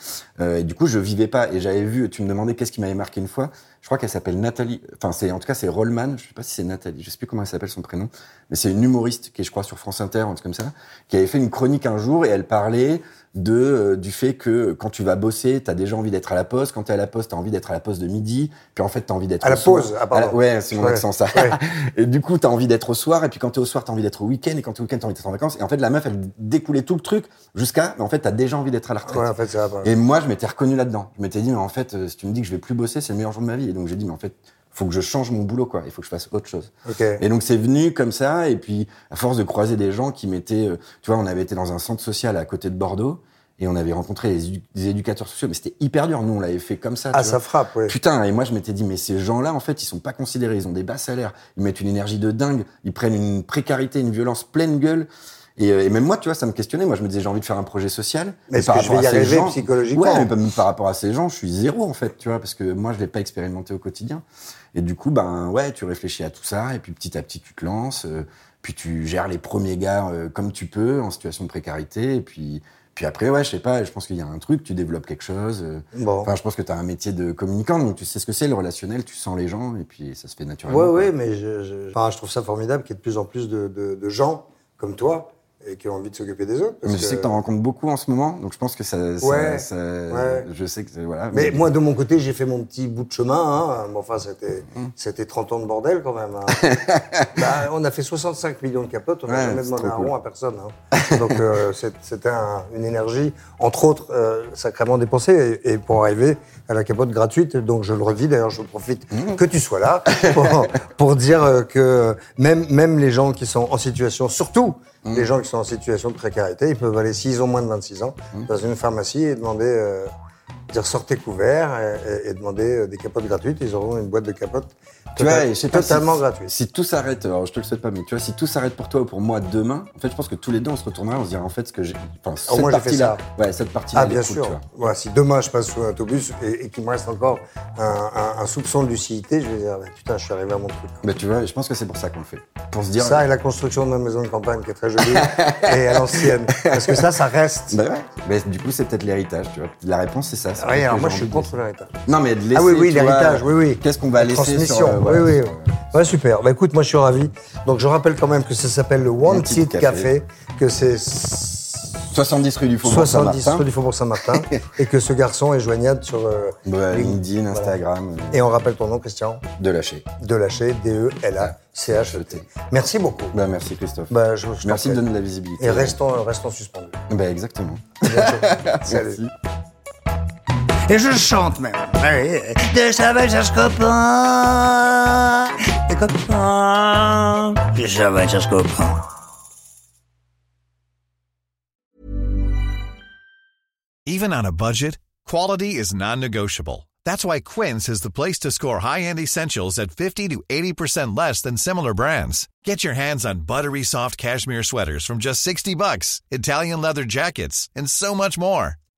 Euh, 0.41 0.59
et 0.59 0.65
du 0.65 0.75
coup, 0.75 0.87
je 0.87 0.99
vivais 0.99 1.29
pas. 1.29 1.53
Et 1.53 1.61
j'avais 1.61 1.85
vu, 1.85 2.09
tu 2.11 2.23
me 2.23 2.29
demandais 2.29 2.55
qu'est-ce 2.55 2.73
qui 2.73 2.81
m'avait 2.81 2.95
marqué 2.95 3.21
une 3.21 3.29
fois. 3.29 3.51
Je 3.83 3.89
crois 3.89 3.99
qu'elle 3.99 4.09
s'appelle 4.09 4.39
Nathalie. 4.39 4.81
Enfin, 4.97 5.11
c'est 5.11 5.33
en 5.33 5.41
tout 5.41 5.47
cas 5.47 5.55
c'est 5.55 5.69
Rollman. 5.69 6.17
Je 6.17 6.23
sais 6.23 6.35
pas 6.35 6.45
si 6.45 6.55
c'est 6.55 6.63
Nathalie. 6.63 7.03
Je 7.03 7.11
sais 7.11 7.19
plus 7.19 7.27
comment 7.27 7.43
elle 7.43 7.49
s'appelle 7.49 7.69
son 7.69 7.83
prénom, 7.83 8.09
mais 8.49 8.57
c'est 8.57 8.71
une 8.71 8.83
humoriste 8.83 9.33
qui 9.33 9.43
est, 9.43 9.45
je 9.45 9.51
crois, 9.51 9.65
sur 9.65 9.77
France 9.77 10.01
Inter, 10.01 10.21
un 10.21 10.35
truc 10.35 10.45
comme 10.45 10.55
ça, 10.55 10.73
qui 11.09 11.17
avait 11.17 11.27
fait 11.27 11.39
une 11.39 11.51
chronique 11.51 11.85
un 11.85 11.99
jour 11.99 12.25
et 12.25 12.29
elle 12.29 12.47
parlait 12.47 13.03
de 13.35 13.53
euh, 13.53 13.97
du 13.97 14.13
fait 14.13 14.35
que 14.35 14.73
quand 14.73 14.91
tu 14.91 15.03
vas 15.03 15.17
bosser, 15.17 15.63
tu 15.65 15.71
as 15.71 15.75
déjà 15.75 15.97
envie 15.97 16.13
d'être 16.13 16.31
à 16.31 16.37
la 16.37 16.45
poste. 16.45 16.73
Quand 16.73 16.85
tu 16.85 16.93
es 16.93 16.95
à 16.95 16.97
la 16.97 17.09
poste, 17.09 17.31
tu 17.31 17.35
as 17.35 17.39
envie 17.39 17.51
d'être 17.51 17.71
à 17.71 17.75
la 17.75 17.81
poste 17.81 18.01
de 18.01 18.07
midi. 18.07 18.51
Puis 18.75 18.85
en 18.85 18.89
fait, 18.89 19.07
tu 19.07 19.13
as 19.13 19.17
envie 19.17 19.27
d'être 19.27 19.45
à 19.45 19.51
la 19.51 19.57
pause. 19.57 19.95
Ah, 20.01 20.07
pardon. 20.07 20.37
ouais, 20.37 20.61
c'est 20.61 20.77
mon 20.77 20.87
accent 20.87 21.11
ça. 21.11 21.27
et 21.97 22.07
du 22.07 22.21
coup, 22.21 22.39
tu 22.39 22.47
as 22.47 22.51
envie 22.51 22.69
d'être 22.69 22.91
au 22.91 22.95
soir. 22.95 23.25
Et 23.25 23.31
puis 23.31 23.41
quand 23.41 23.51
tu 23.51 23.59
es 23.59 23.63
au 23.63 23.67
soir, 23.67 23.83
tu 23.83 23.91
as 23.91 23.95
envie 23.95 24.03
d'être 24.03 24.23
au 24.23 24.27
week-end. 24.27 24.57
Et 24.57 24.63
quand 24.63 24.75
tu 24.75 24.79
es 24.79 24.83
au 24.83 24.85
week-end, 24.85 24.99
tu 24.99 25.05
as 25.05 25.07
envie 25.07 25.15
d'être 25.15 25.27
en 25.27 25.33
vacances. 25.33 25.57
Et 25.59 25.63
en 25.63 25.69
fait, 25.69 25.79
la 25.79 25.91
meuf, 25.91 26.07
elle 26.07 26.21
découlait 26.39 26.83
tout 26.83 26.95
le 26.95 27.01
truc 27.01 27.25
jusqu'à. 27.57 27.95
Mais 27.97 28.05
en 28.05 28.09
fait, 28.09 28.21
tu 28.21 28.29
as 28.29 28.33
déjà 28.33 28.59
envie 28.59 28.71
d'être 28.71 28.93
à 28.93 28.95
la 28.95 29.01
retraite. 29.13 29.25
Ouais, 29.25 29.31
en 29.31 29.35
fait, 29.35 29.47
ça 29.47 29.71
et 29.85 29.97
moi, 29.97 30.21
je 30.21 30.27
m'étais 30.27 30.47
reconnu 30.47 30.77
là-dedans. 30.77 31.11
Je 31.17 31.23
m'étais 31.23 31.41
dit, 31.41 31.51
mais 31.51 31.57
en 31.57 31.69
fait, 31.69 31.95
euh, 31.95 32.09
si 32.09 32.17
tu 32.17 32.27
me 32.27 32.33
dis 32.33 32.41
que 32.41 32.47
je 32.47 32.53
vais 32.53 32.59
plus 32.59 32.75
bosser, 32.75 33.01
c'est 33.01 33.13
le 33.13 33.17
meilleur 33.17 33.33
jour 33.33 33.43
de 33.43 33.47
ma 33.47 33.57
vie. 33.57 33.69
Et 33.69 33.73
donc 33.73 33.89
j'ai 33.89 33.97
dit, 33.97 34.05
mais 34.05 34.13
en 34.13 34.19
fait, 34.19 34.35
faut 34.71 34.87
que 34.87 34.93
je 34.93 35.01
change 35.01 35.31
mon 35.31 35.43
boulot, 35.43 35.67
quoi. 35.67 35.83
Il 35.85 35.91
faut 35.91 36.01
que 36.01 36.07
je 36.07 36.11
fasse 36.11 36.29
autre 36.33 36.49
chose. 36.49 36.73
Et 37.21 37.29
donc 37.29 37.43
c'est 37.43 37.57
venu 37.57 37.93
comme 37.93 38.13
ça. 38.13 38.49
Et 38.49 38.57
puis 38.57 38.89
à 39.11 39.17
force 39.17 39.37
de 39.37 39.43
croiser 39.43 39.77
des 39.77 39.93
gens 39.93 40.13
qui 40.13 40.27
m'étaient, 40.27 40.69
euh, 40.69 40.77
tu 41.03 41.11
vois, 41.11 41.21
on 41.21 41.27
avait 41.27 41.43
été 41.43 41.55
dans 41.55 41.73
un 41.73 41.79
centre 41.79 42.03
social 42.03 42.37
à 42.37 42.45
côté 42.45 42.71
de 42.71 42.77
Bordeaux 42.77 43.21
et 43.63 43.69
on 43.69 43.77
avait 43.77 43.93
rencontré 43.93 44.37
des, 44.75 44.89
éducateurs 44.89 45.29
sociaux, 45.29 45.47
mais 45.47 45.55
c'était 45.55 45.75
hyper 45.79 46.09
dur. 46.09 46.23
Nous, 46.23 46.33
on 46.33 46.41
l'avait 46.41 46.59
fait 46.59 46.79
comme 46.79 46.97
ça. 46.97 47.13
Ah, 47.15 47.23
ça 47.23 47.39
frappe, 47.39 47.71
oui. 47.77 47.87
Putain, 47.87 48.25
et 48.25 48.33
moi, 48.33 48.45
je 48.45 48.53
m'étais 48.53 48.73
dit, 48.73 48.83
mais 48.83 48.97
ces 48.97 49.19
gens-là, 49.19 49.55
en 49.55 49.61
fait, 49.61 49.83
ils 49.83 49.87
sont 49.87 50.01
pas 50.01 50.13
considérés. 50.13 50.57
Ils 50.57 50.67
ont 50.67 50.73
des 50.73 50.83
bas 50.83 50.99
salaires. 50.99 51.33
Ils 51.57 51.63
mettent 51.63 51.81
une 51.81 51.87
énergie 51.87 52.19
de 52.19 52.33
dingue. 52.33 52.65
Ils 52.85 52.93
prennent 52.93 53.15
une 53.15 53.45
précarité, 53.45 54.01
une 54.01 54.11
violence 54.11 54.43
pleine 54.43 54.79
gueule. 54.79 55.07
Et, 55.59 55.71
euh, 55.71 55.85
et, 55.85 55.91
même 55.91 56.05
moi, 56.05 56.17
tu 56.17 56.29
vois, 56.29 56.35
ça 56.35 56.47
me 56.47 56.53
questionnait. 56.53 56.87
Moi, 56.87 56.97
je 56.97 57.03
me 57.03 57.09
disais, 57.09 57.21
j'ai 57.21 57.29
envie 57.29 57.41
de 57.41 57.45
faire 57.45 57.59
un 57.59 57.63
projet 57.63 57.89
social. 57.89 58.35
Mais 58.51 58.59
est-ce 58.59 58.71
que 58.71 58.81
je 58.81 58.91
vais 58.91 59.03
y 59.03 59.07
arriver 59.07 59.37
gens, 59.37 59.49
psychologiquement 59.49 60.03
Ouais, 60.03 60.25
mais 60.25 60.51
par 60.55 60.67
rapport 60.67 60.89
à 60.89 60.95
ces 60.95 61.13
gens, 61.13 61.29
je 61.29 61.37
suis 61.37 61.53
zéro, 61.53 61.85
en 61.85 61.93
fait, 61.93 62.17
tu 62.17 62.29
vois, 62.29 62.39
parce 62.39 62.55
que 62.55 62.73
moi, 62.73 62.93
je 62.93 62.99
l'ai 62.99 63.07
pas 63.07 63.21
expérimenté 63.21 63.75
au 63.75 63.79
quotidien. 63.79 64.23
Et 64.75 64.81
du 64.81 64.95
coup, 64.95 65.11
ben, 65.11 65.49
ouais, 65.49 65.73
tu 65.73 65.85
réfléchis 65.85 66.25
à 66.25 66.31
tout 66.31 66.45
ça, 66.45 66.75
et 66.75 66.79
puis 66.79 66.93
petit 66.93 67.19
à 67.19 67.23
petit, 67.23 67.41
tu 67.41 67.53
te 67.55 67.65
lances, 67.65 68.07
euh, 68.07 68.27
puis 68.63 68.73
tu 68.73 69.07
gères 69.07 69.29
les 69.29 69.39
premiers 69.39 69.77
gars 69.77 70.09
euh, 70.09 70.31
comme 70.31 70.53
tu 70.53 70.67
peux, 70.67 71.03
en 71.03 71.11
situation 71.11 71.45
de 71.45 71.49
précarité, 71.49 72.17
et 72.17 72.23
puis, 72.23 72.63
puis 72.95 73.05
après, 73.05 73.29
ouais, 73.29 73.45
je 73.45 73.51
sais 73.51 73.59
pas, 73.59 73.85
je 73.85 73.93
pense 73.93 74.07
qu'il 74.07 74.17
y 74.17 74.23
a 74.23 74.27
un 74.27 74.39
truc, 74.39 74.65
tu 74.65 74.73
développes 74.73 75.05
quelque 75.05 75.25
chose. 75.25 75.65
Bon. 75.95 76.21
Enfin, 76.21 76.37
je 76.37 76.43
pense 76.43 76.57
que 76.57 76.63
tu 76.63 76.73
as 76.73 76.79
un 76.79 76.83
métier 76.83 77.13
de 77.13 77.33
communicant, 77.33 77.79
donc 77.79 77.97
tu 77.97 78.07
sais 78.07 78.19
ce 78.19 78.25
que 78.25 78.33
c'est 78.33 78.49
le 78.49 78.55
relationnel, 78.55 79.05
tu 79.05 79.15
sens 79.15 79.37
les 79.37 79.49
gens, 79.49 79.77
et 79.77 79.85
puis 79.85 80.15
ça 80.15 80.29
se 80.29 80.37
fait 80.37 80.47
naturellement. 80.47 80.79
Ouais, 80.79 80.89
ouais, 80.89 81.13
mais 81.13 81.35
je, 81.35 81.63
je, 81.63 81.91
enfin, 81.91 82.11
je 82.11 82.17
trouve 82.17 82.31
ça 82.31 82.43
formidable 82.43 82.83
qu'il 82.85 82.95
y 82.95 82.95
ait 82.95 82.99
de 82.99 83.03
plus 83.03 83.19
en 83.19 83.27
plus 83.27 83.51
de, 83.51 83.69
de, 83.69 83.95
de 83.95 84.09
gens 84.09 84.47
comme 84.79 84.97
toi 84.97 85.33
et 85.67 85.77
qui 85.77 85.89
ont 85.89 85.95
envie 85.95 86.11
de 86.11 86.17
s'offrir 86.17 86.47
des 86.47 86.61
autres. 86.61 86.77
mais 86.83 86.93
je 86.93 86.97
sais 86.97 87.17
que 87.17 87.21
tu 87.21 87.27
en 87.27 87.33
rencontres 87.33 87.63
beaucoup 87.63 87.89
en 87.89 87.97
ce 87.97 88.11
moment, 88.11 88.39
donc 88.41 88.53
je 88.53 88.59
pense 88.59 88.75
que 88.75 88.85
ça. 88.85 88.97
Ouais, 88.97 89.59
ça, 89.59 89.77
ouais. 89.77 90.47
Je 90.53 90.67
sais 90.67 90.85
que 90.85 91.01
voilà. 91.01 91.31
Mais, 91.33 91.51
moi, 91.51 91.71
de 91.71 91.79
mon 91.79 91.95
côté, 91.95 92.19
j'ai 92.19 92.33
fait 92.33 92.45
mon 92.45 92.65
petit 92.65 92.89
bout 92.89 93.05
de 93.05 93.13
chemin. 93.13 93.35
Hein. 93.35 93.87
Mais 93.91 93.99
enfin, 93.99 94.19
c'était 94.19 94.65
hum. 94.77 94.91
c'était 94.97 95.27
30 95.27 95.53
ans 95.53 95.59
de 95.61 95.67
bordel 95.67 96.03
quand 96.03 96.15
même. 96.15 96.35
Hein. 96.35 96.75
bah, 97.37 97.71
on 97.73 97.85
a 97.85 97.91
fait 97.91 98.03
65 98.03 98.63
millions 98.63 98.83
de 98.83 98.89
capotes, 98.89 99.23
on 99.25 99.29
n'a 99.29 99.47
jamais 99.49 99.63
demandé 99.63 99.85
un 99.85 99.95
rond 99.95 100.15
à 100.15 100.21
personne. 100.21 100.55
Hein. 100.93 101.17
Donc 101.19 101.39
euh, 101.41 101.73
c'était 102.03 102.29
un, 102.29 102.65
une 102.75 102.85
énergie, 102.85 103.33
entre 103.59 103.85
autres, 103.85 104.13
euh, 104.13 104.45
sacrément 104.55 104.99
dépensée, 104.99 105.61
et, 105.65 105.73
et, 105.73 105.79
pour 105.79 106.05
arriver 106.05 106.37
à 106.69 106.75
la 106.75 106.85
capote 106.85 107.11
gratuite. 107.11 107.57
Donc 107.57 107.85
je 107.85 107.95
le 107.95 108.03
redis, 108.03 108.29
d'ailleurs, 108.29 108.51
je 108.51 108.63
profite 108.63 109.07
hum. 109.13 109.37
que 109.37 109.45
tu 109.45 109.61
sois 109.61 109.81
là 109.81 110.03
pour, 110.35 110.47
pour 110.97 111.17
dire 111.17 111.43
euh, 111.43 111.63
que 111.63 112.17
même 112.39 112.67
même 112.71 112.99
les 112.99 113.11
gens 113.11 113.33
qui 113.33 113.47
sont 113.47 113.69
en 113.71 113.79
situation, 113.79 114.29
surtout 114.29 114.75
Mmh. 115.05 115.15
Les 115.17 115.25
gens 115.25 115.41
qui 115.41 115.49
sont 115.49 115.59
en 115.59 115.65
situation 115.65 116.11
de 116.11 116.15
précarité, 116.15 116.71
ils 116.71 116.77
peuvent 116.77 116.97
aller, 116.97 117.13
s'ils 117.13 117.43
ont 117.43 117.47
moins 117.47 117.63
de 117.63 117.69
26 117.69 118.03
ans, 118.03 118.15
mmh. 118.35 118.47
dans 118.47 118.57
une 118.57 118.77
pharmacie 118.77 119.25
et 119.25 119.35
demander, 119.35 119.67
euh, 119.67 120.07
dire 120.73 120.87
sortez 120.87 121.17
couvert 121.17 121.71
et, 121.81 122.31
et, 122.31 122.35
demander 122.35 122.79
euh, 122.79 122.87
des 122.87 122.97
capotes 122.97 123.27
gratuites. 123.27 123.59
Ils 123.61 123.75
auront 123.75 123.99
une 123.99 124.09
boîte 124.09 124.25
de 124.25 124.33
capotes 124.33 124.69
tu 125.17 125.25
vois, 125.25 125.47
je 125.47 125.55
sais 125.55 125.69
totalement 125.69 126.15
si, 126.15 126.21
gratuite. 126.21 126.51
Si 126.51 126.69
tout 126.69 126.85
s'arrête, 126.85 127.27
alors 127.27 127.45
je 127.45 127.53
te 127.53 127.61
le 127.61 127.65
souhaite 127.65 127.81
pas, 127.81 127.91
mais 127.91 128.01
tu 128.07 128.15
vois, 128.15 128.19
si 128.19 128.33
tout 128.33 128.47
s'arrête 128.47 128.75
pour 128.75 128.89
toi 128.89 129.03
ou 129.03 129.05
pour 129.05 129.21
moi 129.21 129.41
demain, 129.41 129.85
en 129.95 129.99
fait, 129.99 130.09
je 130.09 130.17
pense 130.17 130.29
que 130.29 130.35
tous 130.35 130.51
les 130.51 130.61
deux 130.61 130.71
on 130.71 130.77
se 130.77 130.85
retournera, 130.85 131.19
on 131.19 131.25
se 131.25 131.31
dira 131.31 131.43
en 131.43 131.49
fait 131.49 131.69
ce 131.69 131.73
que 131.73 131.83
j'ai. 131.83 131.95
Enfin, 132.25 132.35
cette 132.37 132.71
partie-là. 132.71 133.17
Ouais, 133.39 133.53
cette 133.53 133.71
partie-là. 133.71 134.03
Ah, 134.03 134.07
bien 134.07 134.23
sûr. 134.23 134.61
Voilà, 134.77 134.95
si 134.95 135.11
demain 135.11 135.41
je 135.41 135.51
passe 135.51 135.67
sur 135.67 135.85
un 135.85 135.91
autobus 135.91 136.33
et, 136.43 136.65
et 136.65 136.69
qu'il 136.71 136.85
me 136.85 136.91
reste 136.91 137.09
encore 137.09 137.39
un, 137.79 137.85
un, 137.85 138.43
un, 138.43 138.47
soupçon 138.47 138.85
de 138.85 138.89
lucidité, 138.89 139.41
je 139.41 139.49
vais 139.49 139.59
dire, 139.59 139.79
putain, 139.95 140.17
je 140.17 140.25
suis 140.25 140.33
arrivé 140.33 140.53
à 140.53 140.59
mon 140.59 140.69
truc. 140.69 140.91
Mais 141.05 141.15
tu 141.15 141.27
vois, 141.27 141.45
je 141.45 141.53
pense 141.53 141.69
que 141.69 141.75
c'est 141.75 141.87
pour 141.87 141.97
ça 141.97 142.09
qu'on 142.09 142.21
le 142.21 142.25
fait. 142.25 142.39
Pour 142.71 142.83
se 142.83 142.91
dire. 142.91 143.03
Ça 143.03 143.25
et 143.25 143.29
la 143.29 143.37
construction 143.37 143.85
de 143.85 143.91
ma 143.91 143.99
maison 143.99 144.23
de 144.23 144.29
campagne 144.29 144.63
qui 144.63 144.71
est 144.71 144.75
très 144.75 144.89
jolie 144.89 145.15
et 145.63 145.89
à 145.89 145.99
l'ancienne. 145.99 146.47
Parce 146.65 146.87
que 146.87 146.95
ça, 146.95 147.13
ça 147.13 147.27
reste. 147.27 147.77
Bah 147.77 147.85
ouais. 147.85 147.91
Mais 148.29 148.41
du 148.47 148.59
coup, 148.59 148.71
c'est 148.71 148.85
peut-être 148.85 149.03
l'héritage, 149.03 149.47
tu 149.53 149.61
vois. 149.61 149.69
La 149.85 149.99
réponse, 149.99 150.29
c'est 150.29 150.37
ça. 150.37 150.55
Alors 150.67 150.99
moi, 150.99 151.09
je 151.09 151.17
suis 151.17 151.29
contre 151.29 151.57
l'héritage. 151.57 151.89
Non, 152.09 152.21
mais 152.21 152.35
de 152.35 152.41
laisser. 152.41 152.57
Ah 152.57 152.63
oui, 152.63 152.75
oui, 152.79 152.91
l'héritage, 152.93 153.43
oui, 153.43 153.53
oui. 153.55 153.79
Qu'est-ce 153.83 153.99
qu'on 153.99 154.11
va 154.11 154.25
laisser 154.25 154.65
sur. 154.67 154.89
Oui, 155.05 155.19
oui. 155.19 155.41
Ouais, 155.95 156.05
super. 156.05 156.43
Bah 156.43 156.51
écoute, 156.51 156.73
moi 156.73 156.83
je 156.83 156.89
suis 156.89 156.97
ravi. 156.97 157.31
Donc 157.67 157.79
je 157.79 157.87
rappelle 157.87 158.15
quand 158.17 158.27
même 158.27 158.45
que 158.45 158.55
ça 158.55 158.69
s'appelle 158.69 159.03
le 159.03 159.11
Wanted 159.11 159.69
Café. 159.69 159.79
Café, 159.79 160.23
que 160.59 160.71
c'est 160.71 160.97
70 160.97 162.57
rue 162.57 162.69
du 162.69 162.79
Faubourg 162.79 163.07
Saint-Martin. 163.07 163.41
70 163.41 163.59
rue 163.59 163.65
du 163.67 163.71
Faubourg 163.71 163.95
Saint-Martin. 163.95 164.33
et 164.79 164.87
que 164.87 165.01
ce 165.01 165.13
garçon 165.13 165.53
est 165.53 165.61
joignable 165.61 166.03
sur 166.03 166.27
euh, 166.27 166.95
LinkedIn, 166.97 167.47
Instagram. 167.47 168.17
Et 168.33 168.41
on 168.41 168.49
rappelle 168.49 168.75
ton 168.75 168.87
nom, 168.87 168.99
Christian 168.99 169.39
Delaché. 169.61 170.03
Delaché, 170.23 170.75
D-E-L-A-C-H-E-T. 170.85 172.43
Merci 172.71 172.99
beaucoup. 172.99 173.27
Bah, 173.35 173.47
merci 173.47 173.77
Christophe. 173.77 174.09
Bah, 174.11 174.35
je, 174.37 174.47
je 174.59 174.67
merci 174.67 174.89
de 174.91 174.95
donner 174.95 175.11
de 175.11 175.15
la 175.15 175.21
visibilité. 175.21 175.65
Et 175.65 175.71
restons, 175.71 176.23
restons 176.23 176.51
suspendus. 176.51 176.87
Bah, 177.11 177.29
exactement. 177.29 177.77
Salut. 178.83 179.17
Merci. 179.19 179.27
Et 180.91 180.99
je 180.99 181.13
chante 181.17 181.61
même. 181.61 181.73
De 182.75 182.93
Savage 182.93 183.53
copain. 183.55 185.49
Des 185.89 185.97
copains. 185.97 187.55
De 187.77 187.87
Savage. 187.87 188.37
Even 194.05 194.33
on 194.33 194.45
a 194.45 194.53
budget, 194.53 194.99
quality 195.27 195.77
is 195.77 195.95
non-negotiable. 195.95 196.89
That's 197.05 197.25
why 197.25 197.41
Quince 197.41 197.89
is 197.89 198.03
the 198.03 198.11
place 198.11 198.39
to 198.41 198.51
score 198.51 198.81
high-end 198.81 199.21
essentials 199.21 199.79
at 199.79 199.93
50 199.93 200.29
to 200.29 200.43
80% 200.49 201.17
less 201.17 201.41
than 201.41 201.57
similar 201.57 201.95
brands. 201.95 202.49
Get 202.65 202.83
your 202.85 202.95
hands 202.95 203.25
on 203.25 203.47
buttery 203.47 203.85
soft 203.85 204.19
cashmere 204.19 204.65
sweaters 204.65 205.05
from 205.07 205.19
just 205.19 205.43
60 205.43 205.75
bucks, 205.77 206.21
Italian 206.31 206.81
leather 206.83 207.05
jackets, 207.05 207.69
and 207.77 207.89
so 207.89 208.15
much 208.15 208.37
more. 208.37 208.82